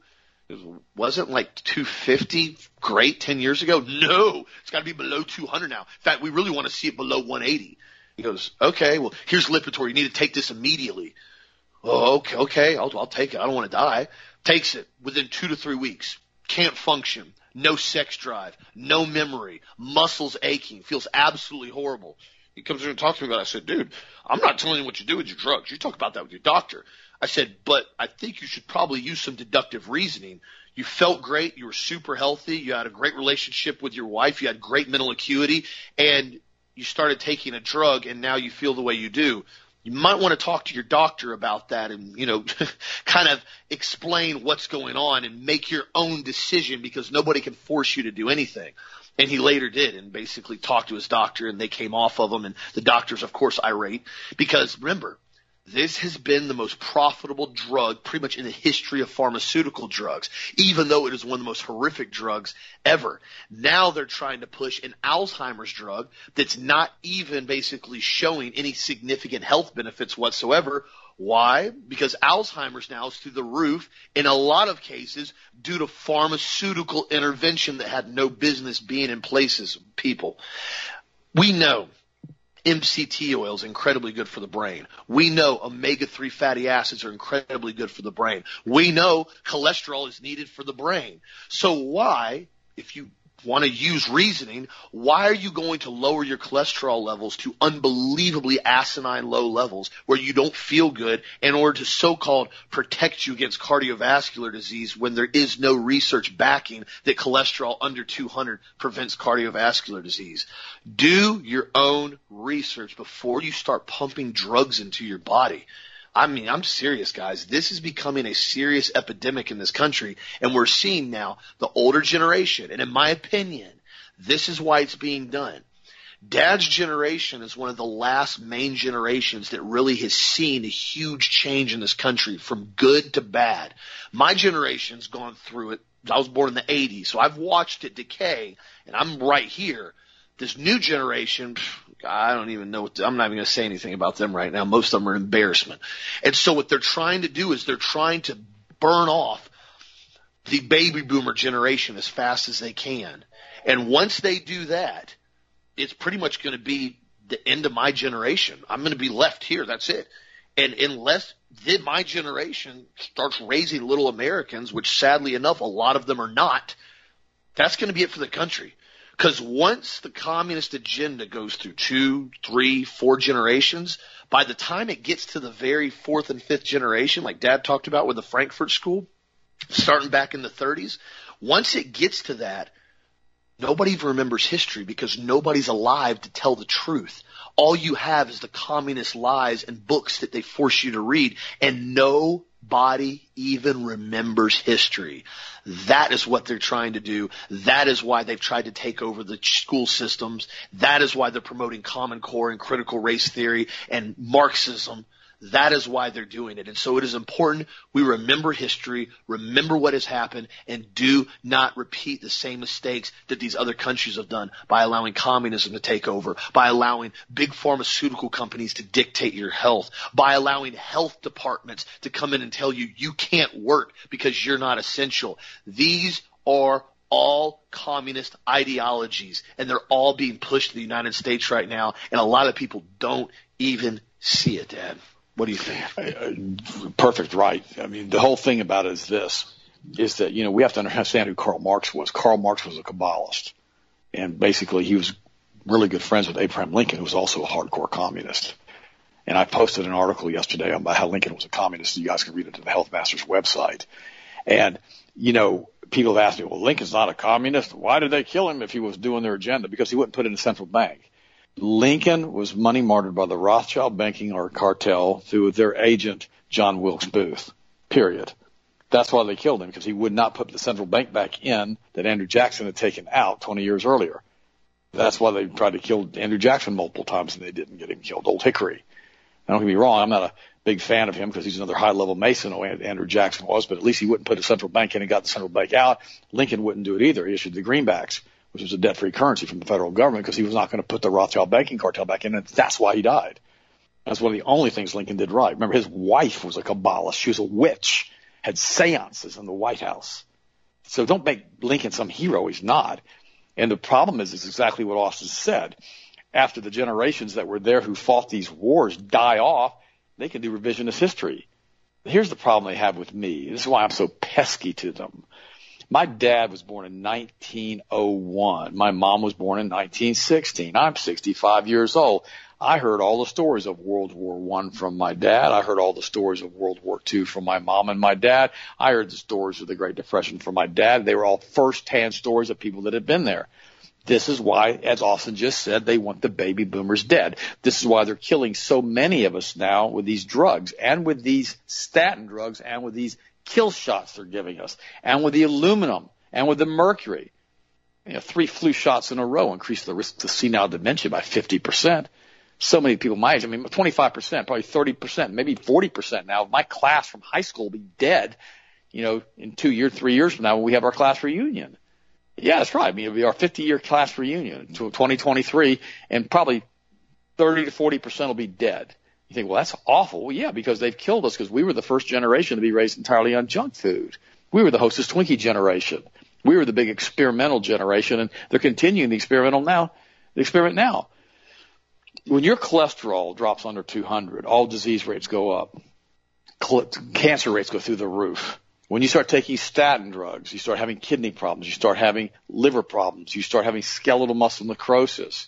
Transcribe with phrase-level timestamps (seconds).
[0.50, 3.80] It was, wasn't like 250 great 10 years ago?
[3.80, 5.82] No, it's got to be below 200 now.
[5.82, 7.78] In fact, we really want to see it below 180.
[8.18, 9.88] He goes, okay, well, here's Lipitor.
[9.88, 11.16] You need to take this immediately.
[11.84, 13.40] Oh, okay, okay, I'll, I'll take it.
[13.40, 14.08] I don't want to die.
[14.44, 16.18] Takes it within two to three weeks.
[16.48, 17.34] Can't function.
[17.54, 18.56] No sex drive.
[18.76, 19.62] No memory.
[19.78, 20.84] Muscles aching.
[20.84, 22.18] Feels absolutely horrible.
[22.56, 23.42] He comes in and talks to me about it.
[23.42, 23.92] I said, dude,
[24.26, 25.72] I'm not telling you what you do with your drugs.
[25.72, 26.86] You talk about that with your doctor.
[27.22, 30.42] I said, but I think you should probably use some deductive reasoning.
[30.76, 31.58] You felt great.
[31.58, 32.58] You were super healthy.
[32.58, 34.42] You had a great relationship with your wife.
[34.42, 35.66] You had great mental acuity
[35.98, 36.40] and
[36.76, 39.46] you started taking a drug and now you feel the way you do
[39.84, 42.44] you might want to talk to your doctor about that and, you know,
[43.06, 47.96] kind of explain what's going on and make your own decision because nobody can force
[47.98, 48.74] you to do anything.
[49.18, 52.32] And he later did and basically talked to his doctor and they came off of
[52.32, 54.04] him and the doctor's of course irate
[54.38, 55.18] because remember,
[55.66, 60.30] this has been the most profitable drug pretty much in the history of pharmaceutical drugs,
[60.58, 63.22] even though it is one of the most horrific drugs ever.
[63.50, 69.44] Now they're trying to push an Alzheimer's drug that's not even basically showing any significant
[69.44, 70.86] health benefits whatsoever.
[71.18, 71.70] Why?
[71.70, 77.06] Because Alzheimer's now is through the roof in a lot of cases due to pharmaceutical
[77.12, 80.40] intervention that had no business being in places, people.
[81.36, 81.88] We know
[82.66, 84.88] MCT oil is incredibly good for the brain.
[85.08, 88.44] We know omega-3 fatty acids are incredibly good for the brain.
[88.66, 91.22] We know cholesterol is needed for the brain.
[91.50, 92.48] So why,
[92.78, 93.10] if you
[93.44, 98.60] want to use reasoning, why are you going to lower your cholesterol levels to unbelievably
[98.64, 103.60] asinine low levels where you don't feel good in order to so-called protect you against
[103.60, 110.46] cardiovascular disease when there is no research backing that cholesterol under 200 prevents cardiovascular disease?
[110.96, 115.66] Do your own research before you start pumping drugs into your body.
[116.14, 117.46] I mean, I'm serious, guys.
[117.46, 122.02] This is becoming a serious epidemic in this country, and we're seeing now the older
[122.02, 123.72] generation, and in my opinion,
[124.20, 125.62] this is why it's being done.
[126.28, 131.30] Dad's generation is one of the last main generations that really has seen a huge
[131.30, 133.74] change in this country from good to bad.
[134.12, 135.82] My generation's gone through it.
[136.10, 139.94] I was born in the 80s, so I've watched it decay, and I'm right here.
[140.38, 141.56] This new generation,
[142.06, 144.36] I don't even know what to, I'm not even going to say anything about them
[144.36, 144.66] right now.
[144.66, 145.82] Most of them are embarrassment.
[146.24, 148.38] And so what they're trying to do is they're trying to
[148.80, 149.50] burn off
[150.46, 153.24] the baby boomer generation as fast as they can.
[153.66, 155.16] And once they do that,
[155.78, 156.98] it's pretty much going to be
[157.28, 158.60] the end of my generation.
[158.70, 159.66] I'm going to be left here.
[159.66, 160.08] That's it.
[160.58, 161.34] And unless
[161.66, 166.32] then my generation starts raising little Americans, which sadly enough, a lot of them are
[166.32, 166.76] not,
[167.56, 168.74] that's going to be it for the country.
[169.22, 174.00] Because once the communist agenda goes through two, three, four generations,
[174.32, 177.86] by the time it gets to the very fourth and fifth generation, like Dad talked
[177.86, 179.06] about with the Frankfurt School,
[179.70, 180.98] starting back in the 30s,
[181.40, 182.72] once it gets to that,
[183.60, 187.22] nobody remembers history because nobody's alive to tell the truth.
[187.56, 191.38] All you have is the communist lies and books that they force you to read,
[191.62, 195.26] and no body even remembers history.
[195.66, 197.30] That is what they're trying to do.
[197.50, 200.48] That is why they've tried to take over the school systems.
[200.74, 205.06] That is why they're promoting Common Core and critical race theory and Marxism
[205.42, 206.68] that is why they're doing it.
[206.68, 211.76] And so it is important we remember history, remember what has happened, and do not
[211.78, 216.08] repeat the same mistakes that these other countries have done by allowing communism to take
[216.08, 222.10] over, by allowing big pharmaceutical companies to dictate your health, by allowing health departments to
[222.10, 225.40] come in and tell you you can't work because you're not essential.
[225.66, 231.68] These are all communist ideologies and they're all being pushed to the United States right
[231.68, 233.30] now and a lot of people don't
[233.60, 234.98] even see it, Dad.
[235.36, 236.98] What do you think?
[236.98, 237.64] Perfect, right.
[237.80, 239.52] I mean, the whole thing about it is this,
[239.98, 242.12] is that, you know, we have to understand who Karl Marx was.
[242.12, 243.54] Karl Marx was a Kabbalist.
[244.14, 245.14] And basically he was
[245.66, 248.56] really good friends with Abraham Lincoln, who was also a hardcore communist.
[249.26, 251.96] And I posted an article yesterday about how Lincoln was a communist.
[251.98, 253.86] You guys can read it at the Health Masters website.
[254.46, 254.80] And,
[255.16, 257.74] you know, people have asked me, well, Lincoln's not a communist.
[257.74, 259.68] Why did they kill him if he was doing their agenda?
[259.68, 261.11] Because he wouldn't put in a central bank.
[261.58, 267.06] Lincoln was money martyred by the Rothschild banking or cartel through their agent, John Wilkes
[267.06, 267.52] Booth.
[267.90, 268.32] Period.
[268.90, 271.78] That's why they killed him, because he would not put the central bank back in
[271.94, 274.22] that Andrew Jackson had taken out 20 years earlier.
[274.94, 278.02] That's why they tried to kill Andrew Jackson multiple times and they didn't get him
[278.02, 278.28] killed.
[278.28, 278.84] Old Hickory.
[279.48, 280.34] Don't get me wrong, I'm not a
[280.64, 283.84] big fan of him because he's another high level Mason, Andrew Jackson was, but at
[283.84, 286.00] least he wouldn't put a central bank in and got the central bank out.
[286.32, 287.26] Lincoln wouldn't do it either.
[287.26, 288.22] He issued the greenbacks
[288.52, 290.88] which was a debt-free currency from the federal government because he was not going to
[290.88, 293.40] put the Rothschild banking cartel back in, and that's why he died.
[294.06, 295.54] That's one of the only things Lincoln did right.
[295.54, 297.14] Remember, his wife was a Kabbalist.
[297.14, 300.26] She was a witch, had seances in the White House.
[300.84, 302.48] So don't make Lincoln some hero.
[302.48, 303.00] He's not.
[303.56, 305.76] And the problem is, is exactly what Austin said.
[306.34, 309.74] After the generations that were there who fought these wars die off,
[310.18, 311.48] they can do revisionist history.
[312.04, 313.50] Here's the problem they have with me.
[313.50, 315.24] This is why I'm so pesky to them.
[315.94, 318.78] My dad was born in 1901.
[318.78, 320.78] My mom was born in 1916.
[320.78, 322.26] I'm 65 years old.
[322.62, 325.52] I heard all the stories of World War One from my dad.
[325.52, 328.52] I heard all the stories of World War Two from my mom and my dad.
[328.80, 331.04] I heard the stories of the Great Depression from my dad.
[331.04, 333.50] They were all first-hand stories of people that had been there.
[334.06, 337.38] This is why, as Austin just said, they want the baby boomers dead.
[337.64, 341.22] This is why they're killing so many of us now with these drugs and with
[341.22, 346.10] these statin drugs and with these kill shots they're giving us, and with the aluminum,
[346.32, 347.32] and with the mercury.
[348.06, 351.22] You know, three flu shots in a row increase the risk of senile dementia by
[351.22, 352.08] 50%.
[352.58, 353.44] so many people my age.
[353.44, 357.72] I mean, 25%, probably 30%, maybe 40% now of my class from high school will
[357.72, 358.36] be dead,
[358.92, 361.78] you know, in two years, three years from now when we have our class reunion.
[362.38, 362.88] Yeah, that's right.
[362.88, 365.80] I mean, it'll be our 50 year class reunion to 2023
[366.10, 366.64] and probably
[367.38, 368.96] 30 to 40% will be dead.
[369.32, 370.26] You think, well, that's awful.
[370.26, 372.98] Well, yeah, because they've killed us because we were the first generation to be raised
[372.98, 374.18] entirely on junk food.
[374.52, 376.04] We were the Hostess Twinkie generation.
[376.44, 379.92] We were the big experimental generation and they're continuing the experimental now,
[380.36, 381.08] the experiment now
[382.28, 385.76] when your cholesterol drops under 200, all disease rates go up.
[387.14, 388.60] Cancer rates go through the roof.
[388.88, 392.84] When you start taking statin drugs, you start having kidney problems, you start having liver
[392.84, 395.48] problems, you start having skeletal muscle necrosis.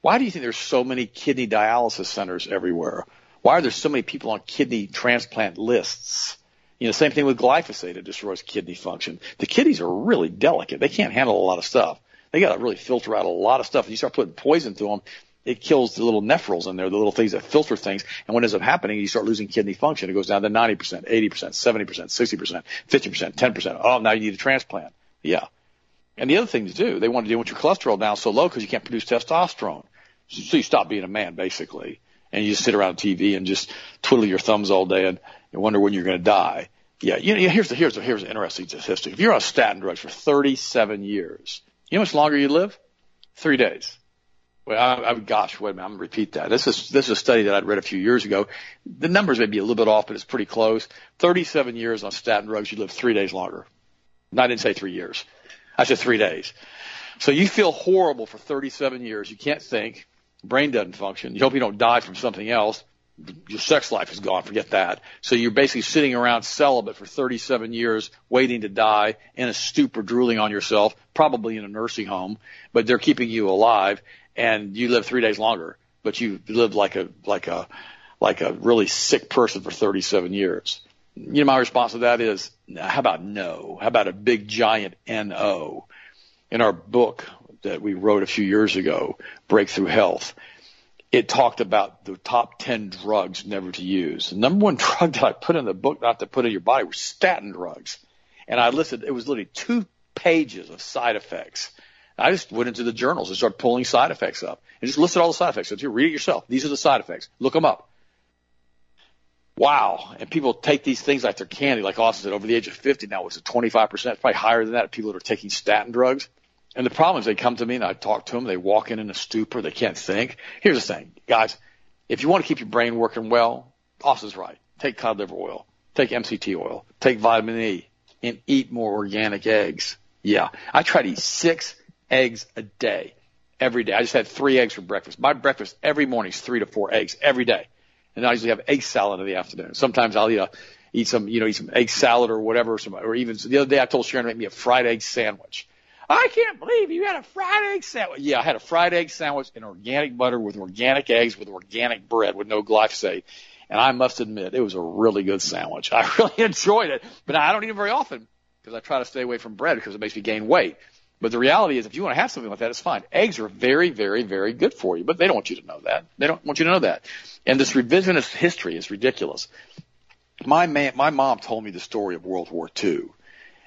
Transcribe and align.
Why 0.00 0.18
do 0.18 0.24
you 0.24 0.30
think 0.30 0.42
there's 0.42 0.56
so 0.56 0.82
many 0.82 1.06
kidney 1.06 1.46
dialysis 1.46 2.06
centers 2.06 2.48
everywhere? 2.48 3.06
Why 3.42 3.54
are 3.54 3.62
there 3.62 3.70
so 3.70 3.88
many 3.88 4.02
people 4.02 4.30
on 4.32 4.40
kidney 4.46 4.86
transplant 4.86 5.58
lists? 5.58 6.36
You 6.78 6.88
know, 6.88 6.92
same 6.92 7.12
thing 7.12 7.26
with 7.26 7.38
glyphosate. 7.38 7.96
It 7.96 8.04
destroys 8.04 8.42
kidney 8.42 8.74
function. 8.74 9.20
The 9.38 9.46
kidneys 9.46 9.80
are 9.80 9.88
really 9.88 10.28
delicate. 10.28 10.80
They 10.80 10.88
can't 10.88 11.12
handle 11.12 11.36
a 11.36 11.46
lot 11.46 11.58
of 11.58 11.64
stuff. 11.64 12.00
They 12.32 12.40
got 12.40 12.54
to 12.54 12.62
really 12.62 12.76
filter 12.76 13.14
out 13.16 13.26
a 13.26 13.28
lot 13.28 13.60
of 13.60 13.66
stuff. 13.66 13.86
And 13.86 13.90
you 13.90 13.96
start 13.96 14.14
putting 14.14 14.32
poison 14.32 14.74
through 14.74 14.88
them, 14.88 15.02
it 15.44 15.60
kills 15.60 15.94
the 15.94 16.04
little 16.04 16.22
nephrils 16.22 16.66
in 16.68 16.76
there, 16.76 16.88
the 16.90 16.96
little 16.96 17.12
things 17.12 17.32
that 17.32 17.42
filter 17.42 17.76
things. 17.76 18.04
And 18.26 18.34
what 18.34 18.44
ends 18.44 18.54
up 18.54 18.62
happening, 18.62 18.98
you 18.98 19.08
start 19.08 19.24
losing 19.24 19.48
kidney 19.48 19.74
function. 19.74 20.10
It 20.10 20.14
goes 20.14 20.26
down 20.26 20.42
to 20.42 20.50
90%, 20.50 21.08
80%, 21.08 21.30
70%, 21.30 21.82
60%, 21.86 22.62
50%, 22.88 23.34
10%. 23.34 23.80
Oh, 23.82 23.98
now 23.98 24.12
you 24.12 24.20
need 24.20 24.34
a 24.34 24.38
transplant. 24.38 24.92
Yeah. 25.22 25.46
And 26.16 26.28
the 26.28 26.36
other 26.36 26.46
thing 26.46 26.66
to 26.66 26.74
do, 26.74 27.00
they 27.00 27.08
want 27.08 27.26
to 27.26 27.28
do 27.28 27.36
want 27.36 27.50
your 27.50 27.58
cholesterol 27.58 27.98
down 27.98 28.16
so 28.16 28.30
low 28.30 28.48
because 28.48 28.62
you 28.62 28.68
can't 28.68 28.84
produce 28.84 29.06
testosterone. 29.06 29.84
So 30.28 30.56
you 30.58 30.62
stop 30.62 30.88
being 30.88 31.04
a 31.04 31.08
man, 31.08 31.34
basically. 31.34 32.00
And 32.32 32.44
you 32.44 32.52
just 32.52 32.64
sit 32.64 32.74
around 32.74 32.96
TV 32.96 33.36
and 33.36 33.46
just 33.46 33.72
twiddle 34.02 34.24
your 34.24 34.38
thumbs 34.38 34.70
all 34.70 34.86
day 34.86 35.06
and, 35.06 35.18
and 35.52 35.60
wonder 35.60 35.80
when 35.80 35.92
you're 35.92 36.04
going 36.04 36.18
to 36.18 36.24
die. 36.24 36.68
Yeah, 37.02 37.16
you 37.16 37.34
know, 37.34 37.48
here's 37.48 37.68
the, 37.68 37.74
here's 37.74 37.94
the, 37.94 38.02
here's 38.02 38.22
the 38.22 38.28
interesting 38.28 38.68
statistic. 38.68 39.14
If 39.14 39.20
you're 39.20 39.32
on 39.32 39.40
statin 39.40 39.80
drugs 39.80 40.00
for 40.00 40.10
37 40.10 41.02
years, 41.02 41.62
you 41.90 41.96
know 41.96 42.00
how 42.00 42.02
much 42.02 42.14
longer 42.14 42.36
you 42.36 42.48
live? 42.48 42.78
Three 43.36 43.56
days. 43.56 43.96
Well, 44.66 44.78
I, 44.78 45.10
I, 45.10 45.14
gosh, 45.14 45.58
wait 45.58 45.70
a 45.70 45.72
minute, 45.74 45.84
I'm 45.84 45.92
gonna 45.92 46.02
repeat 46.02 46.32
that. 46.32 46.50
This 46.50 46.66
is 46.66 46.90
this 46.90 47.06
is 47.06 47.12
a 47.12 47.16
study 47.16 47.44
that 47.44 47.54
I'd 47.54 47.64
read 47.64 47.78
a 47.78 47.82
few 47.82 47.98
years 47.98 48.26
ago. 48.26 48.48
The 48.84 49.08
numbers 49.08 49.38
may 49.38 49.46
be 49.46 49.58
a 49.58 49.62
little 49.62 49.74
bit 49.74 49.88
off, 49.88 50.06
but 50.06 50.14
it's 50.14 50.24
pretty 50.24 50.44
close. 50.44 50.86
37 51.18 51.74
years 51.74 52.04
on 52.04 52.10
statin 52.10 52.46
drugs, 52.46 52.70
you 52.70 52.78
live 52.78 52.90
three 52.90 53.14
days 53.14 53.32
longer. 53.32 53.66
I 54.36 54.46
didn't 54.46 54.60
say 54.60 54.74
three 54.74 54.92
years. 54.92 55.24
I 55.76 55.84
said 55.84 55.98
three 55.98 56.18
days. 56.18 56.52
So 57.18 57.32
you 57.32 57.48
feel 57.48 57.72
horrible 57.72 58.26
for 58.26 58.38
37 58.38 59.04
years. 59.04 59.30
You 59.30 59.36
can't 59.36 59.62
think. 59.62 60.06
Brain 60.42 60.70
doesn't 60.70 60.96
function. 60.96 61.34
You 61.34 61.42
hope 61.42 61.54
you 61.54 61.60
don't 61.60 61.78
die 61.78 62.00
from 62.00 62.14
something 62.14 62.48
else. 62.48 62.82
Your 63.48 63.60
sex 63.60 63.92
life 63.92 64.12
is 64.12 64.20
gone. 64.20 64.42
Forget 64.42 64.70
that. 64.70 65.02
So 65.20 65.34
you're 65.34 65.50
basically 65.50 65.82
sitting 65.82 66.14
around 66.14 66.42
celibate 66.42 66.96
for 66.96 67.04
37 67.04 67.74
years, 67.74 68.10
waiting 68.30 68.62
to 68.62 68.70
die 68.70 69.16
in 69.34 69.48
a 69.48 69.54
stupor, 69.54 70.02
drooling 70.02 70.38
on 70.38 70.50
yourself, 70.50 70.96
probably 71.12 71.58
in 71.58 71.64
a 71.64 71.68
nursing 71.68 72.06
home, 72.06 72.38
but 72.72 72.86
they're 72.86 72.98
keeping 72.98 73.28
you 73.28 73.50
alive 73.50 74.00
and 74.36 74.74
you 74.76 74.88
live 74.88 75.04
three 75.04 75.20
days 75.20 75.38
longer, 75.38 75.76
but 76.02 76.18
you 76.20 76.40
lived 76.48 76.74
like 76.74 76.96
a 76.96 77.08
like 77.26 77.46
a 77.46 77.68
like 78.20 78.40
a 78.40 78.52
really 78.52 78.86
sick 78.86 79.28
person 79.28 79.60
for 79.60 79.70
37 79.70 80.32
years. 80.32 80.80
You 81.14 81.32
know, 81.32 81.44
my 81.44 81.58
response 81.58 81.92
to 81.92 81.98
that 81.98 82.20
is, 82.20 82.50
how 82.78 83.00
about 83.00 83.22
no? 83.22 83.78
How 83.80 83.88
about 83.88 84.08
a 84.08 84.12
big 84.12 84.48
giant 84.48 84.94
no? 85.06 85.86
In 86.50 86.60
our 86.60 86.72
book 86.72 87.24
that 87.62 87.82
we 87.82 87.94
wrote 87.94 88.22
a 88.22 88.26
few 88.26 88.44
years 88.44 88.76
ago, 88.76 89.18
Breakthrough 89.48 89.86
Health, 89.86 90.34
it 91.12 91.28
talked 91.28 91.60
about 91.60 92.04
the 92.04 92.16
top 92.16 92.58
10 92.58 92.90
drugs 92.90 93.44
never 93.44 93.72
to 93.72 93.82
use. 93.82 94.30
The 94.30 94.36
number 94.36 94.64
one 94.64 94.76
drug 94.98 95.12
that 95.12 95.24
I 95.24 95.32
put 95.32 95.56
in 95.56 95.64
the 95.64 95.74
book 95.74 96.00
not 96.00 96.20
to 96.20 96.26
put 96.26 96.46
in 96.46 96.52
your 96.52 96.60
body 96.60 96.84
was 96.84 96.98
statin 96.98 97.52
drugs. 97.52 97.98
And 98.48 98.60
I 98.60 98.70
listed, 98.70 99.04
it 99.04 99.12
was 99.12 99.28
literally 99.28 99.50
two 99.52 99.86
pages 100.14 100.70
of 100.70 100.80
side 100.80 101.16
effects 101.16 101.70
I 102.20 102.30
just 102.30 102.52
went 102.52 102.68
into 102.68 102.82
the 102.84 102.92
journals 102.92 103.28
and 103.28 103.36
started 103.36 103.58
pulling 103.58 103.84
side 103.84 104.10
effects 104.10 104.42
up 104.42 104.62
and 104.80 104.88
just 104.88 104.98
listed 104.98 105.22
all 105.22 105.28
the 105.28 105.34
side 105.34 105.50
effects. 105.50 105.70
So 105.70 105.76
you 105.76 105.88
read 105.88 106.08
it 106.08 106.12
yourself. 106.12 106.44
These 106.48 106.64
are 106.64 106.68
the 106.68 106.76
side 106.76 107.00
effects. 107.00 107.28
Look 107.38 107.54
them 107.54 107.64
up. 107.64 107.88
Wow. 109.56 110.14
And 110.18 110.30
people 110.30 110.54
take 110.54 110.84
these 110.84 111.00
things 111.00 111.24
like 111.24 111.36
they're 111.36 111.46
candy, 111.46 111.82
like 111.82 111.98
Austin 111.98 112.24
said, 112.24 112.32
over 112.32 112.46
the 112.46 112.54
age 112.54 112.68
of 112.68 112.74
50 112.74 113.06
now, 113.06 113.26
it's 113.26 113.36
at 113.36 113.44
25%, 113.44 113.92
it's 113.92 114.02
probably 114.02 114.32
higher 114.32 114.64
than 114.64 114.74
that, 114.74 114.90
people 114.90 115.12
that 115.12 115.16
are 115.16 115.20
taking 115.20 115.50
statin 115.50 115.92
drugs. 115.92 116.28
And 116.80 116.86
the 116.86 116.94
problem 116.94 117.20
is 117.20 117.26
they 117.26 117.34
come 117.34 117.56
to 117.56 117.66
me 117.66 117.74
and 117.74 117.84
I 117.84 117.92
talk 117.92 118.24
to 118.24 118.32
them, 118.32 118.44
they 118.44 118.56
walk 118.56 118.90
in 118.90 119.00
in 119.00 119.10
a 119.10 119.14
stupor, 119.14 119.60
they 119.60 119.70
can't 119.70 119.98
think. 119.98 120.38
Here's 120.62 120.76
the 120.76 120.94
thing, 120.94 121.12
guys, 121.26 121.58
if 122.08 122.22
you 122.22 122.30
want 122.30 122.42
to 122.42 122.48
keep 122.48 122.58
your 122.58 122.70
brain 122.70 122.96
working 122.96 123.28
well, 123.28 123.74
Austin's 124.02 124.34
right. 124.34 124.56
Take 124.78 124.96
cod 124.96 125.18
liver 125.18 125.34
oil, 125.34 125.66
take 125.94 126.08
MCT 126.08 126.56
oil, 126.58 126.86
take 126.98 127.18
vitamin 127.18 127.60
E, 127.60 127.86
and 128.22 128.40
eat 128.46 128.72
more 128.72 128.94
organic 128.94 129.46
eggs. 129.46 129.98
Yeah. 130.22 130.48
I 130.72 130.82
try 130.82 131.02
to 131.02 131.10
eat 131.10 131.18
six 131.18 131.76
eggs 132.10 132.46
a 132.56 132.62
day, 132.62 133.12
every 133.60 133.84
day. 133.84 133.92
I 133.92 134.00
just 134.00 134.14
had 134.14 134.26
three 134.26 134.58
eggs 134.58 134.72
for 134.72 134.80
breakfast. 134.80 135.18
My 135.18 135.34
breakfast 135.34 135.76
every 135.82 136.06
morning 136.06 136.30
is 136.30 136.40
three 136.40 136.60
to 136.60 136.66
four 136.66 136.94
eggs 136.94 137.14
every 137.20 137.44
day. 137.44 137.68
And 138.16 138.26
I 138.26 138.30
usually 138.30 138.52
have 138.52 138.62
egg 138.66 138.84
salad 138.84 139.20
in 139.20 139.26
the 139.26 139.34
afternoon. 139.34 139.74
Sometimes 139.74 140.16
I'll 140.16 140.30
eat 140.30 140.38
a, 140.38 140.48
eat 140.94 141.08
some, 141.08 141.28
you 141.28 141.40
know, 141.40 141.46
eat 141.46 141.56
some 141.56 141.68
egg 141.74 141.90
salad 141.90 142.30
or 142.30 142.40
whatever, 142.40 142.78
some, 142.78 142.94
or 142.94 143.14
even 143.14 143.36
the 143.36 143.58
other 143.58 143.68
day 143.68 143.78
I 143.78 143.84
told 143.84 144.06
Sharon 144.06 144.24
to 144.24 144.28
make 144.28 144.38
me 144.38 144.46
a 144.46 144.50
fried 144.50 144.86
egg 144.86 145.02
sandwich. 145.02 145.66
I 146.10 146.26
can't 146.34 146.58
believe 146.58 146.90
you 146.90 147.04
had 147.04 147.16
a 147.16 147.22
fried 147.22 147.72
egg 147.72 147.84
sandwich. 147.84 148.20
Yeah, 148.20 148.40
I 148.40 148.42
had 148.42 148.56
a 148.56 148.60
fried 148.60 148.92
egg 148.92 149.10
sandwich 149.10 149.48
in 149.54 149.62
organic 149.62 150.16
butter 150.16 150.40
with 150.40 150.56
organic 150.56 151.08
eggs 151.08 151.38
with 151.38 151.48
organic 151.48 152.08
bread 152.08 152.34
with 152.34 152.48
no 152.48 152.64
glyphosate. 152.64 153.22
And 153.68 153.80
I 153.80 153.92
must 153.92 154.18
admit, 154.18 154.52
it 154.52 154.60
was 154.60 154.74
a 154.74 154.80
really 154.80 155.22
good 155.22 155.40
sandwich. 155.40 155.92
I 155.92 156.10
really 156.18 156.34
enjoyed 156.38 156.90
it, 156.90 157.04
but 157.26 157.36
I 157.36 157.52
don't 157.52 157.62
eat 157.62 157.70
it 157.70 157.76
very 157.76 157.90
often 157.90 158.26
because 158.60 158.74
I 158.74 158.80
try 158.80 158.98
to 158.98 159.04
stay 159.04 159.22
away 159.22 159.38
from 159.38 159.54
bread 159.54 159.76
because 159.76 159.94
it 159.94 160.00
makes 160.00 160.16
me 160.16 160.22
gain 160.22 160.48
weight. 160.48 160.76
But 161.20 161.30
the 161.30 161.38
reality 161.38 161.78
is, 161.78 161.86
if 161.86 161.94
you 161.94 162.02
want 162.02 162.16
to 162.16 162.20
have 162.20 162.32
something 162.32 162.50
like 162.50 162.58
that, 162.58 162.70
it's 162.70 162.80
fine. 162.80 163.04
Eggs 163.12 163.38
are 163.38 163.46
very, 163.46 163.90
very, 163.90 164.24
very 164.24 164.52
good 164.52 164.74
for 164.74 164.96
you, 164.96 165.04
but 165.04 165.16
they 165.16 165.26
don't 165.26 165.36
want 165.36 165.50
you 165.50 165.56
to 165.56 165.66
know 165.66 165.80
that. 165.84 166.06
They 166.18 166.26
don't 166.26 166.44
want 166.44 166.58
you 166.58 166.64
to 166.64 166.72
know 166.72 166.78
that. 166.80 167.04
And 167.46 167.60
this 167.60 167.74
revisionist 167.74 168.34
history 168.34 168.74
is 168.76 168.90
ridiculous. 168.90 169.46
My 170.44 170.66
man, 170.66 170.94
my 170.96 171.10
mom 171.10 171.38
told 171.38 171.62
me 171.62 171.70
the 171.70 171.78
story 171.78 172.16
of 172.16 172.24
World 172.24 172.50
War 172.50 172.68
II. 172.82 173.10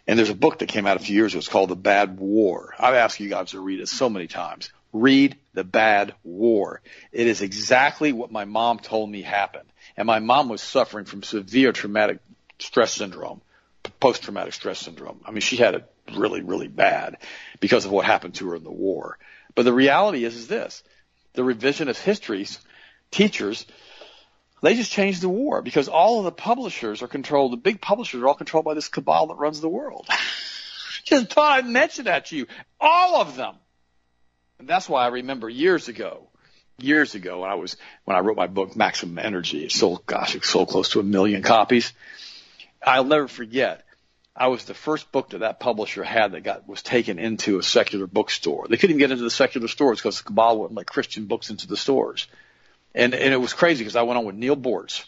And 0.07 0.19
there's 0.19 0.29
a 0.29 0.35
book 0.35 0.59
that 0.59 0.67
came 0.67 0.85
out 0.85 0.97
a 0.97 0.99
few 0.99 1.15
years 1.15 1.33
ago. 1.33 1.39
It's 1.39 1.47
called 1.47 1.69
The 1.69 1.75
Bad 1.75 2.19
War. 2.19 2.73
I've 2.77 2.95
asked 2.95 3.19
you 3.19 3.29
guys 3.29 3.51
to 3.51 3.59
read 3.59 3.79
it 3.79 3.87
so 3.87 4.09
many 4.09 4.27
times. 4.27 4.69
Read 4.91 5.37
The 5.53 5.63
Bad 5.63 6.13
War. 6.23 6.81
It 7.11 7.27
is 7.27 7.41
exactly 7.41 8.11
what 8.11 8.31
my 8.31 8.45
mom 8.45 8.79
told 8.79 9.09
me 9.09 9.21
happened. 9.21 9.69
And 9.95 10.05
my 10.05 10.19
mom 10.19 10.49
was 10.49 10.61
suffering 10.61 11.05
from 11.05 11.23
severe 11.23 11.71
traumatic 11.71 12.19
stress 12.59 12.93
syndrome, 12.93 13.41
post-traumatic 13.99 14.53
stress 14.53 14.79
syndrome. 14.79 15.21
I 15.25 15.31
mean, 15.31 15.41
she 15.41 15.57
had 15.57 15.75
it 15.75 15.89
really, 16.15 16.41
really 16.41 16.67
bad 16.67 17.17
because 17.59 17.85
of 17.85 17.91
what 17.91 18.05
happened 18.05 18.35
to 18.35 18.49
her 18.49 18.55
in 18.55 18.63
the 18.63 18.71
war. 18.71 19.17
But 19.55 19.63
the 19.63 19.73
reality 19.73 20.25
is, 20.25 20.35
is 20.35 20.47
this. 20.47 20.83
The 21.33 21.43
revisionist 21.43 22.01
histories, 22.01 22.59
teachers, 23.09 23.65
they 24.63 24.75
just 24.75 24.91
changed 24.91 25.21
the 25.21 25.29
war 25.29 25.61
because 25.61 25.87
all 25.87 26.19
of 26.19 26.25
the 26.25 26.31
publishers 26.31 27.01
are 27.01 27.07
controlled, 27.07 27.51
the 27.51 27.57
big 27.57 27.81
publishers 27.81 28.21
are 28.21 28.27
all 28.27 28.33
controlled 28.33 28.65
by 28.65 28.73
this 28.73 28.87
cabal 28.87 29.27
that 29.27 29.35
runs 29.35 29.61
the 29.61 29.69
world. 29.69 30.07
just 31.03 31.31
thought 31.33 31.59
I'd 31.59 31.67
mention 31.67 32.05
that 32.05 32.27
to 32.27 32.37
you. 32.37 32.47
All 32.79 33.21
of 33.21 33.35
them. 33.35 33.55
And 34.59 34.67
that's 34.67 34.87
why 34.87 35.03
I 35.03 35.07
remember 35.07 35.49
years 35.49 35.89
ago, 35.89 36.29
years 36.77 37.13
ago 37.15 37.41
when 37.41 37.49
I 37.49 37.55
was, 37.55 37.75
when 38.05 38.15
I 38.15 38.21
wrote 38.21 38.37
my 38.37 38.47
book, 38.47 38.75
Maximum 38.75 39.19
Energy, 39.19 39.65
it 39.65 39.71
sold, 39.71 40.05
gosh, 40.05 40.35
it 40.35 40.45
sold 40.45 40.69
close 40.69 40.89
to 40.89 40.99
a 40.99 41.03
million 41.03 41.43
copies. 41.43 41.91
I'll 42.81 43.03
never 43.03 43.27
forget 43.27 43.83
I 44.35 44.47
was 44.47 44.63
the 44.65 44.73
first 44.73 45.11
book 45.11 45.29
that 45.29 45.39
that 45.39 45.59
publisher 45.59 46.03
had 46.03 46.31
that 46.31 46.43
got 46.43 46.67
was 46.67 46.81
taken 46.81 47.19
into 47.19 47.59
a 47.59 47.63
secular 47.63 48.07
bookstore. 48.07 48.67
They 48.67 48.77
couldn't 48.77 48.95
even 48.95 48.99
get 48.99 49.11
into 49.11 49.23
the 49.23 49.29
secular 49.29 49.67
stores 49.67 49.99
because 49.99 50.17
the 50.17 50.23
cabal 50.23 50.59
wouldn't 50.59 50.77
let 50.77 50.87
Christian 50.87 51.25
books 51.25 51.51
into 51.51 51.67
the 51.67 51.77
stores. 51.77 52.27
And 52.95 53.13
and 53.13 53.33
it 53.33 53.37
was 53.37 53.53
crazy 53.53 53.83
because 53.83 53.95
I 53.95 54.03
went 54.03 54.17
on 54.17 54.25
with 54.25 54.35
Neil 54.35 54.55
Boortz 54.55 55.05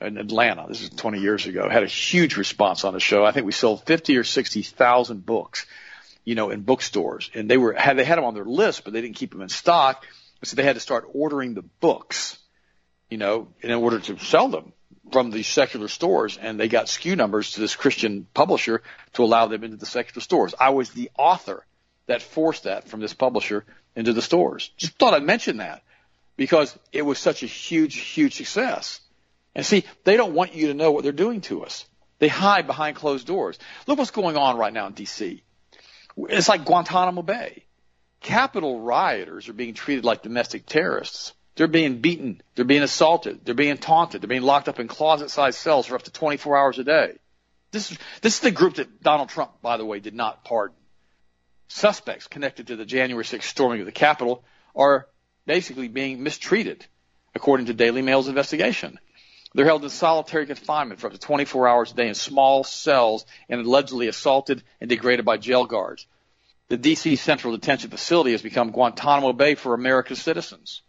in 0.00 0.18
Atlanta. 0.18 0.66
This 0.68 0.82
is 0.82 0.90
20 0.90 1.20
years 1.20 1.46
ago. 1.46 1.68
Had 1.68 1.82
a 1.82 1.86
huge 1.86 2.36
response 2.36 2.84
on 2.84 2.94
the 2.94 3.00
show. 3.00 3.24
I 3.24 3.32
think 3.32 3.46
we 3.46 3.52
sold 3.52 3.84
50 3.84 4.16
or 4.16 4.24
60 4.24 4.62
thousand 4.62 5.24
books, 5.24 5.66
you 6.24 6.34
know, 6.34 6.50
in 6.50 6.62
bookstores. 6.62 7.30
And 7.34 7.50
they 7.50 7.56
were 7.56 7.72
had 7.72 7.96
they 7.96 8.04
had 8.04 8.18
them 8.18 8.24
on 8.24 8.34
their 8.34 8.44
list, 8.44 8.84
but 8.84 8.92
they 8.92 9.00
didn't 9.00 9.16
keep 9.16 9.30
them 9.30 9.42
in 9.42 9.48
stock. 9.48 10.04
So 10.44 10.56
they 10.56 10.64
had 10.64 10.76
to 10.76 10.80
start 10.80 11.08
ordering 11.12 11.54
the 11.54 11.62
books, 11.62 12.38
you 13.10 13.18
know, 13.18 13.48
in 13.62 13.72
order 13.72 13.98
to 14.00 14.18
sell 14.18 14.48
them 14.48 14.72
from 15.12 15.30
these 15.30 15.46
secular 15.46 15.88
stores 15.88 16.36
and 16.36 16.58
they 16.58 16.68
got 16.68 16.86
SKU 16.86 17.16
numbers 17.16 17.52
to 17.52 17.60
this 17.60 17.76
Christian 17.76 18.26
publisher 18.34 18.82
to 19.14 19.24
allow 19.24 19.46
them 19.46 19.64
into 19.64 19.76
the 19.76 19.86
secular 19.86 20.20
stores. 20.20 20.54
I 20.58 20.70
was 20.70 20.90
the 20.90 21.10
author 21.16 21.64
that 22.06 22.22
forced 22.22 22.64
that 22.64 22.88
from 22.88 23.00
this 23.00 23.14
publisher 23.14 23.64
into 23.94 24.12
the 24.12 24.22
stores. 24.22 24.70
Just 24.76 24.98
thought 24.98 25.14
I'd 25.14 25.22
mention 25.22 25.58
that. 25.58 25.82
Because 26.36 26.76
it 26.92 27.02
was 27.02 27.18
such 27.18 27.42
a 27.42 27.46
huge, 27.46 27.96
huge 27.96 28.34
success. 28.34 29.00
And 29.54 29.64
see, 29.64 29.84
they 30.04 30.16
don't 30.16 30.34
want 30.34 30.54
you 30.54 30.68
to 30.68 30.74
know 30.74 30.90
what 30.90 31.02
they're 31.02 31.12
doing 31.12 31.40
to 31.42 31.64
us. 31.64 31.86
They 32.18 32.28
hide 32.28 32.66
behind 32.66 32.96
closed 32.96 33.26
doors. 33.26 33.58
Look 33.86 33.98
what's 33.98 34.10
going 34.10 34.36
on 34.36 34.56
right 34.56 34.72
now 34.72 34.86
in 34.86 34.92
D.C. 34.92 35.42
It's 36.16 36.48
like 36.48 36.64
Guantanamo 36.64 37.22
Bay. 37.22 37.64
Capitol 38.20 38.80
rioters 38.80 39.48
are 39.48 39.52
being 39.52 39.74
treated 39.74 40.04
like 40.04 40.22
domestic 40.22 40.66
terrorists. 40.66 41.32
They're 41.56 41.68
being 41.68 42.00
beaten. 42.00 42.42
They're 42.54 42.64
being 42.64 42.82
assaulted. 42.82 43.44
They're 43.44 43.54
being 43.54 43.78
taunted. 43.78 44.20
They're 44.20 44.28
being 44.28 44.42
locked 44.42 44.68
up 44.68 44.78
in 44.80 44.88
closet-sized 44.88 45.58
cells 45.58 45.86
for 45.86 45.94
up 45.94 46.02
to 46.02 46.10
24 46.10 46.56
hours 46.56 46.78
a 46.78 46.84
day. 46.84 47.18
This 47.70 47.90
is, 47.90 47.98
this 48.20 48.34
is 48.34 48.40
the 48.40 48.50
group 48.50 48.74
that 48.74 49.02
Donald 49.02 49.28
Trump, 49.28 49.62
by 49.62 49.76
the 49.76 49.84
way, 49.84 50.00
did 50.00 50.14
not 50.14 50.44
pardon. 50.44 50.76
Suspects 51.68 52.26
connected 52.26 52.68
to 52.68 52.76
the 52.76 52.84
January 52.84 53.24
6th 53.24 53.42
storming 53.42 53.80
of 53.80 53.86
the 53.86 53.92
Capitol 53.92 54.44
are 54.74 55.08
basically 55.46 55.88
being 55.88 56.22
mistreated, 56.22 56.84
according 57.34 57.66
to 57.66 57.74
Daily 57.74 58.02
Mail's 58.02 58.28
investigation. 58.28 58.98
They're 59.54 59.64
held 59.64 59.84
in 59.84 59.90
solitary 59.90 60.46
confinement 60.46 61.00
for 61.00 61.06
up 61.06 61.14
to 61.14 61.18
24 61.18 61.68
hours 61.68 61.92
a 61.92 61.94
day 61.94 62.08
in 62.08 62.14
small 62.14 62.62
cells 62.64 63.24
and 63.48 63.60
allegedly 63.60 64.08
assaulted 64.08 64.62
and 64.80 64.90
degraded 64.90 65.24
by 65.24 65.38
jail 65.38 65.64
guards. 65.64 66.06
The 66.68 66.76
D.C. 66.76 67.16
Central 67.16 67.56
Detention 67.56 67.90
Facility 67.90 68.32
has 68.32 68.42
become 68.42 68.72
Guantanamo 68.72 69.32
Bay 69.32 69.54
for 69.54 69.72
America's 69.72 70.20
citizens. 70.20 70.82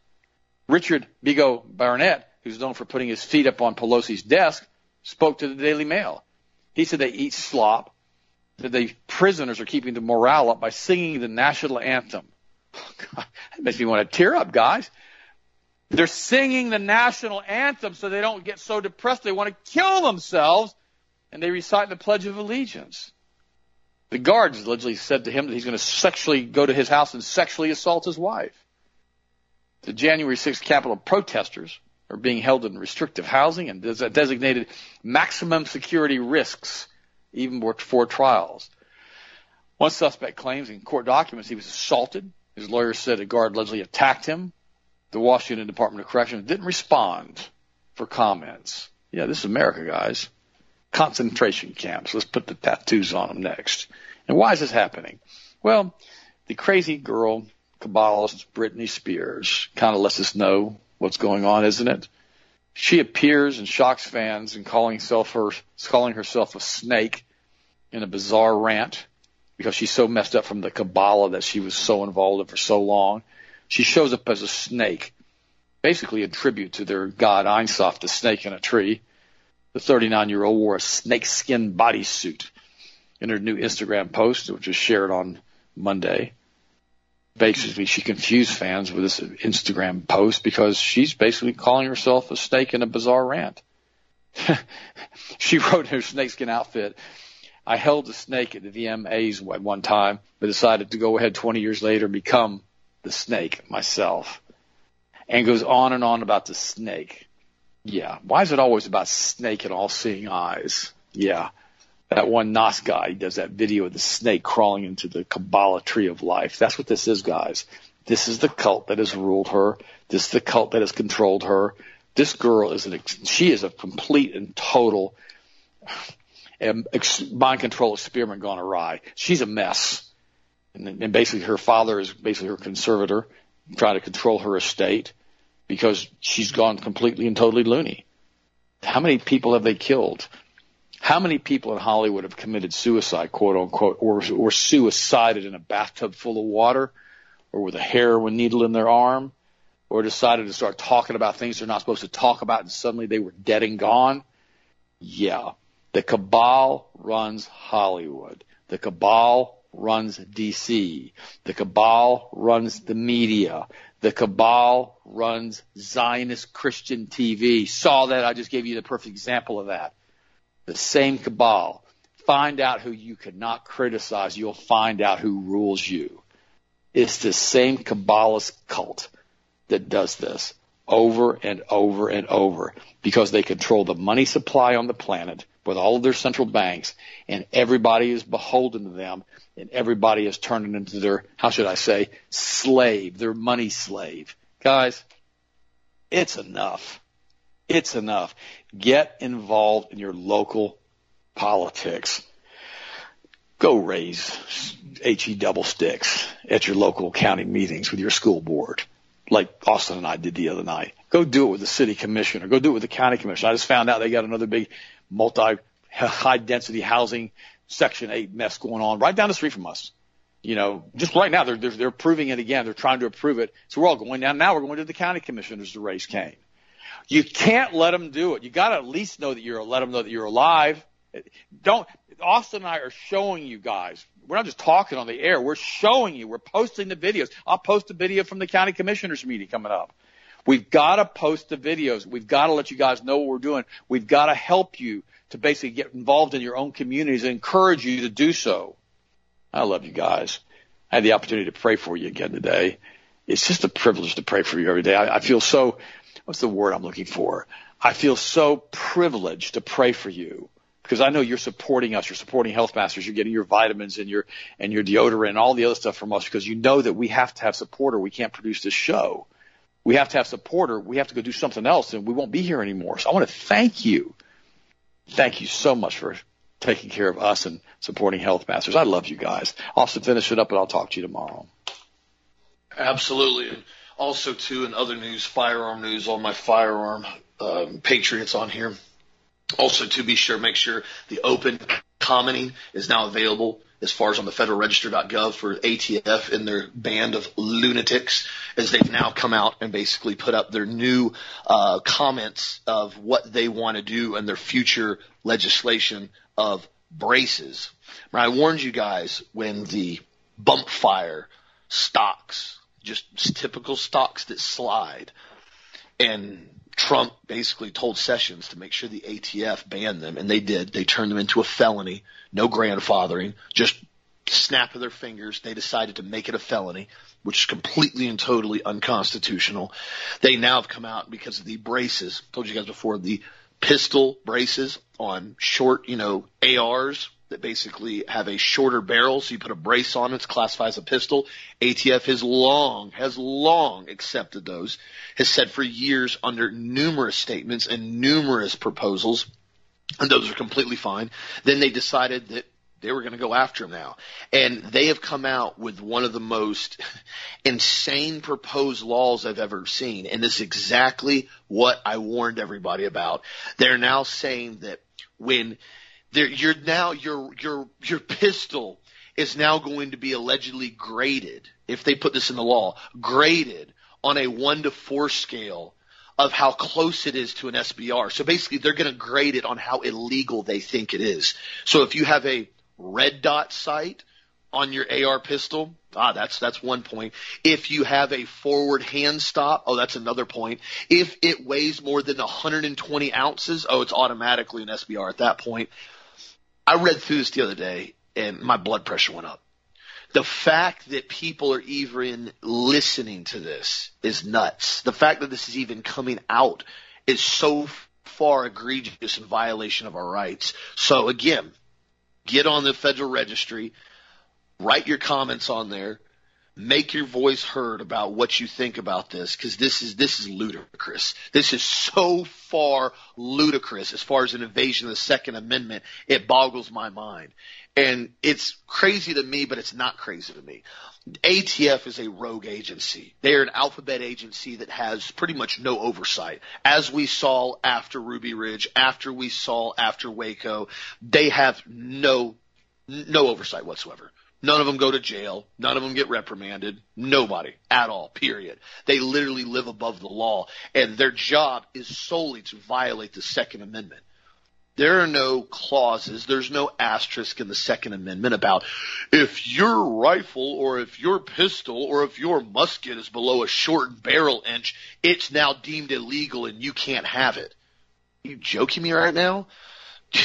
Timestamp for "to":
5.39-5.47, 14.09-14.17, 19.49-19.71, 25.25-25.31, 25.77-25.83, 26.65-26.73, 76.73-76.85, 100.91-100.97, 133.95-134.01, 150.47-150.53, 152.01-152.07, 188.85-188.89, 222.99-223.05, 224.77-224.85, 225.73-225.79, 228.69-228.75, 240.95-241.05, 242.47-242.53, 244.27-244.33, 245.29-245.37, 248.01-248.09, 251.51-251.59, 254.15-254.21, 259.55-259.61, 267.33-267.41, 270.09-270.17, 271.07-271.15, 273.25-273.33, 280.89-280.99, 289.85-290.03, 303.77-303.83, 318.49-318.59, 325.95-326.03, 353.13-353.17, 369.91-369.97, 374.63-374.71, 377.35-377.47, 378.91-378.97, 403.25-403.39, 429.13-429.23, 430.33-430.41, 444.91-444.99, 452.43-452.57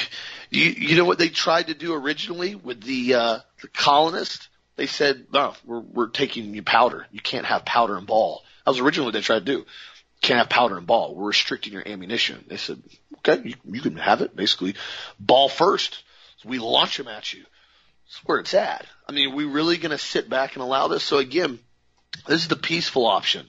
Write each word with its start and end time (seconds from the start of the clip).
You, 0.55 0.67
you 0.67 0.97
know 0.97 1.07
what 1.07 1.19
they 1.19 1.31
tried 1.31 1.69
to 1.69 1.75
do 1.75 1.95
originally 1.95 2.55
with 2.55 2.83
the 2.83 3.15
uh, 3.15 3.39
the 3.63 3.69
colonists? 3.69 4.49
They 4.77 4.87
said, 4.87 5.27
"No, 5.33 5.55
we're 5.65 5.81
we're 5.81 6.09
taking 6.09 6.55
you 6.55 6.63
powder. 6.63 7.07
You 7.11 7.21
can't 7.21 7.47
have 7.47 7.65
powder 7.65 7.97
and 7.97 8.07
ball." 8.07 8.45
That 8.65 8.73
was 8.73 8.81
originally 8.81 9.07
what 9.07 9.15
they 9.15 9.21
tried 9.21 9.47
to 9.47 9.53
do. 9.57 9.67
Can't 10.21 10.39
have 10.39 10.49
powder 10.49 10.79
and 10.79 10.87
ball. 10.87 11.15
We're 11.15 11.29
restricting 11.29 11.73
your 11.73 11.87
ammunition. 11.87 12.45
They 12.49 12.57
said, 12.57 12.83
"Okay, 13.19 13.49
you, 13.49 13.55
you 13.65 13.81
can 13.81 13.97
have 13.97 14.21
it. 14.21 14.37
Basically, 14.37 14.75
ball 15.19 15.49
first. 15.49 16.03
So 16.39 16.49
we 16.49 16.59
launch 16.59 16.97
them 16.97 17.09
at 17.09 17.33
you. 17.33 17.45
That's 18.07 18.25
where 18.25 18.39
it's 18.39 18.55
at. 18.55 18.87
I 19.09 19.13
mean, 19.13 19.33
are 19.33 19.35
we 19.35 19.45
really 19.45 19.79
going 19.79 19.91
to 19.91 19.99
sit 19.99 20.29
back 20.29 20.55
and 20.55 20.63
allow 20.63 20.89
this? 20.89 21.03
So 21.03 21.19
again, 21.19 21.59
this 22.27 22.43
is 22.43 22.49
the 22.49 22.57
peaceful 22.57 23.07
option. 23.07 23.47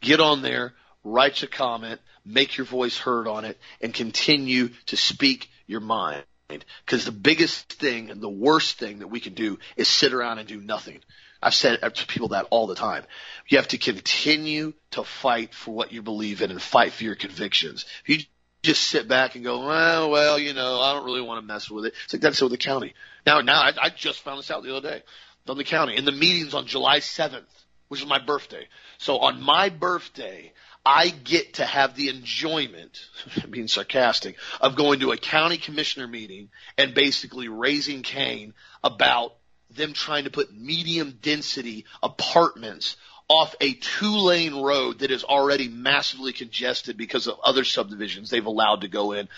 Get 0.00 0.20
on 0.20 0.42
there, 0.42 0.74
write 1.02 1.40
your 1.40 1.48
comment, 1.48 2.00
make 2.24 2.56
your 2.56 2.66
voice 2.66 2.98
heard 2.98 3.26
on 3.26 3.44
it, 3.44 3.58
and 3.80 3.92
continue 3.92 4.70
to 4.86 4.96
speak 4.96 5.50
your 5.66 5.80
mind. 5.80 6.24
Because 6.48 7.04
the 7.04 7.12
biggest 7.12 7.72
thing 7.74 8.10
and 8.10 8.20
the 8.20 8.28
worst 8.28 8.78
thing 8.78 8.98
that 8.98 9.08
we 9.08 9.20
can 9.20 9.34
do 9.34 9.58
is 9.76 9.88
sit 9.88 10.12
around 10.12 10.38
and 10.38 10.48
do 10.48 10.60
nothing. 10.60 11.00
I've 11.42 11.54
said 11.54 11.80
to 11.80 12.06
people 12.06 12.28
that 12.28 12.46
all 12.50 12.66
the 12.66 12.74
time. 12.74 13.04
You 13.48 13.58
have 13.58 13.68
to 13.68 13.78
continue 13.78 14.72
to 14.92 15.04
fight 15.04 15.54
for 15.54 15.74
what 15.74 15.92
you 15.92 16.02
believe 16.02 16.42
in 16.42 16.50
and 16.50 16.60
fight 16.60 16.92
for 16.92 17.04
your 17.04 17.14
convictions. 17.14 17.84
If 18.06 18.08
you 18.08 18.24
just 18.62 18.82
sit 18.82 19.06
back 19.06 19.34
and 19.34 19.44
go, 19.44 19.66
well, 19.66 20.10
well, 20.10 20.38
you 20.38 20.54
know, 20.54 20.80
I 20.80 20.94
don't 20.94 21.04
really 21.04 21.20
want 21.20 21.40
to 21.42 21.46
mess 21.46 21.70
with 21.70 21.86
it. 21.86 21.94
It's 22.04 22.14
like 22.14 22.22
that's 22.22 22.40
with 22.40 22.52
the 22.52 22.58
county. 22.58 22.94
Now, 23.26 23.40
now 23.40 23.60
I, 23.60 23.72
I 23.80 23.90
just 23.90 24.22
found 24.22 24.38
this 24.38 24.50
out 24.50 24.62
the 24.62 24.74
other 24.74 24.90
day 24.90 25.02
on 25.46 25.58
the 25.58 25.64
county 25.64 25.96
in 25.96 26.04
the 26.04 26.12
meetings 26.12 26.54
on 26.54 26.66
July 26.66 27.00
7th, 27.00 27.42
which 27.88 28.00
is 28.00 28.06
my 28.06 28.18
birthday. 28.18 28.66
So 28.98 29.18
on 29.18 29.42
my 29.42 29.68
birthday, 29.68 30.52
I 30.86 31.08
get 31.08 31.54
to 31.54 31.64
have 31.64 31.96
the 31.96 32.08
enjoyment, 32.08 33.00
being 33.50 33.68
sarcastic, 33.68 34.36
of 34.60 34.76
going 34.76 35.00
to 35.00 35.12
a 35.12 35.16
county 35.16 35.56
commissioner 35.56 36.06
meeting 36.06 36.50
and 36.76 36.94
basically 36.94 37.48
raising 37.48 38.02
Cain 38.02 38.54
about 38.82 39.34
them 39.70 39.92
trying 39.92 40.24
to 40.24 40.30
put 40.30 40.54
medium 40.54 41.18
density 41.22 41.84
apartments 42.02 42.96
off 43.28 43.54
a 43.60 43.72
two 43.72 44.16
lane 44.18 44.54
road 44.54 44.98
that 44.98 45.10
is 45.10 45.24
already 45.24 45.68
massively 45.68 46.32
congested 46.32 46.96
because 46.96 47.26
of 47.26 47.40
other 47.42 47.64
subdivisions 47.64 48.28
they've 48.28 48.44
allowed 48.44 48.82
to 48.82 48.88
go 48.88 49.12
in. 49.12 49.28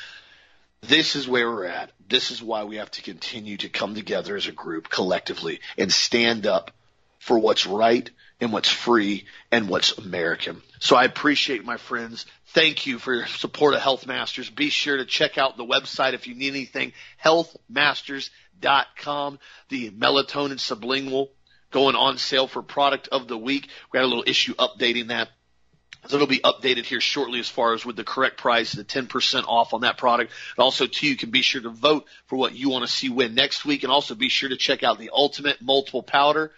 This 0.82 1.16
is 1.16 1.28
where 1.28 1.50
we're 1.50 1.66
at. 1.66 1.92
This 2.08 2.30
is 2.30 2.42
why 2.42 2.64
we 2.64 2.76
have 2.76 2.90
to 2.92 3.02
continue 3.02 3.56
to 3.58 3.68
come 3.68 3.94
together 3.94 4.36
as 4.36 4.46
a 4.46 4.52
group 4.52 4.88
collectively 4.88 5.60
and 5.78 5.92
stand 5.92 6.46
up 6.46 6.72
for 7.18 7.38
what's 7.38 7.66
right 7.66 8.10
and 8.40 8.52
what's 8.52 8.70
free 8.70 9.24
and 9.50 9.68
what's 9.68 9.96
American. 9.98 10.62
So 10.78 10.96
I 10.96 11.04
appreciate 11.04 11.64
my 11.64 11.76
friends. 11.76 12.26
Thank 12.48 12.86
you 12.86 12.98
for 12.98 13.14
your 13.14 13.26
support 13.26 13.74
of 13.74 13.80
Health 13.80 14.06
Masters. 14.06 14.50
Be 14.50 14.70
sure 14.70 14.96
to 14.96 15.04
check 15.04 15.38
out 15.38 15.56
the 15.56 15.64
website 15.64 16.14
if 16.14 16.26
you 16.26 16.34
need 16.34 16.48
anything, 16.48 16.92
healthmasters.com. 17.22 19.38
The 19.68 19.90
melatonin 19.90 20.58
sublingual 20.58 21.28
going 21.70 21.94
on 21.96 22.18
sale 22.18 22.46
for 22.46 22.62
product 22.62 23.08
of 23.08 23.26
the 23.28 23.38
week. 23.38 23.68
We 23.92 23.98
had 23.98 24.04
a 24.04 24.08
little 24.08 24.24
issue 24.26 24.54
updating 24.54 25.08
that. 25.08 25.28
So 26.08 26.16
it'll 26.16 26.28
be 26.28 26.38
updated 26.38 26.84
here 26.84 27.00
shortly 27.00 27.40
as 27.40 27.48
far 27.48 27.74
as 27.74 27.84
with 27.84 27.96
the 27.96 28.04
correct 28.04 28.38
price, 28.38 28.70
the 28.72 28.84
10% 28.84 29.44
off 29.48 29.74
on 29.74 29.80
that 29.80 29.98
product. 29.98 30.30
And 30.56 30.62
also 30.62 30.86
too, 30.86 31.08
you 31.08 31.16
can 31.16 31.30
be 31.30 31.42
sure 31.42 31.62
to 31.62 31.70
vote 31.70 32.04
for 32.26 32.36
what 32.36 32.54
you 32.54 32.70
want 32.70 32.86
to 32.86 32.92
see 32.92 33.08
win 33.08 33.34
next 33.34 33.64
week 33.64 33.82
and 33.82 33.90
also 33.90 34.14
be 34.14 34.28
sure 34.28 34.48
to 34.48 34.56
check 34.56 34.84
out 34.84 35.00
the 35.00 35.10
ultimate 35.12 35.60
multiple 35.60 36.04
powder 36.04 36.52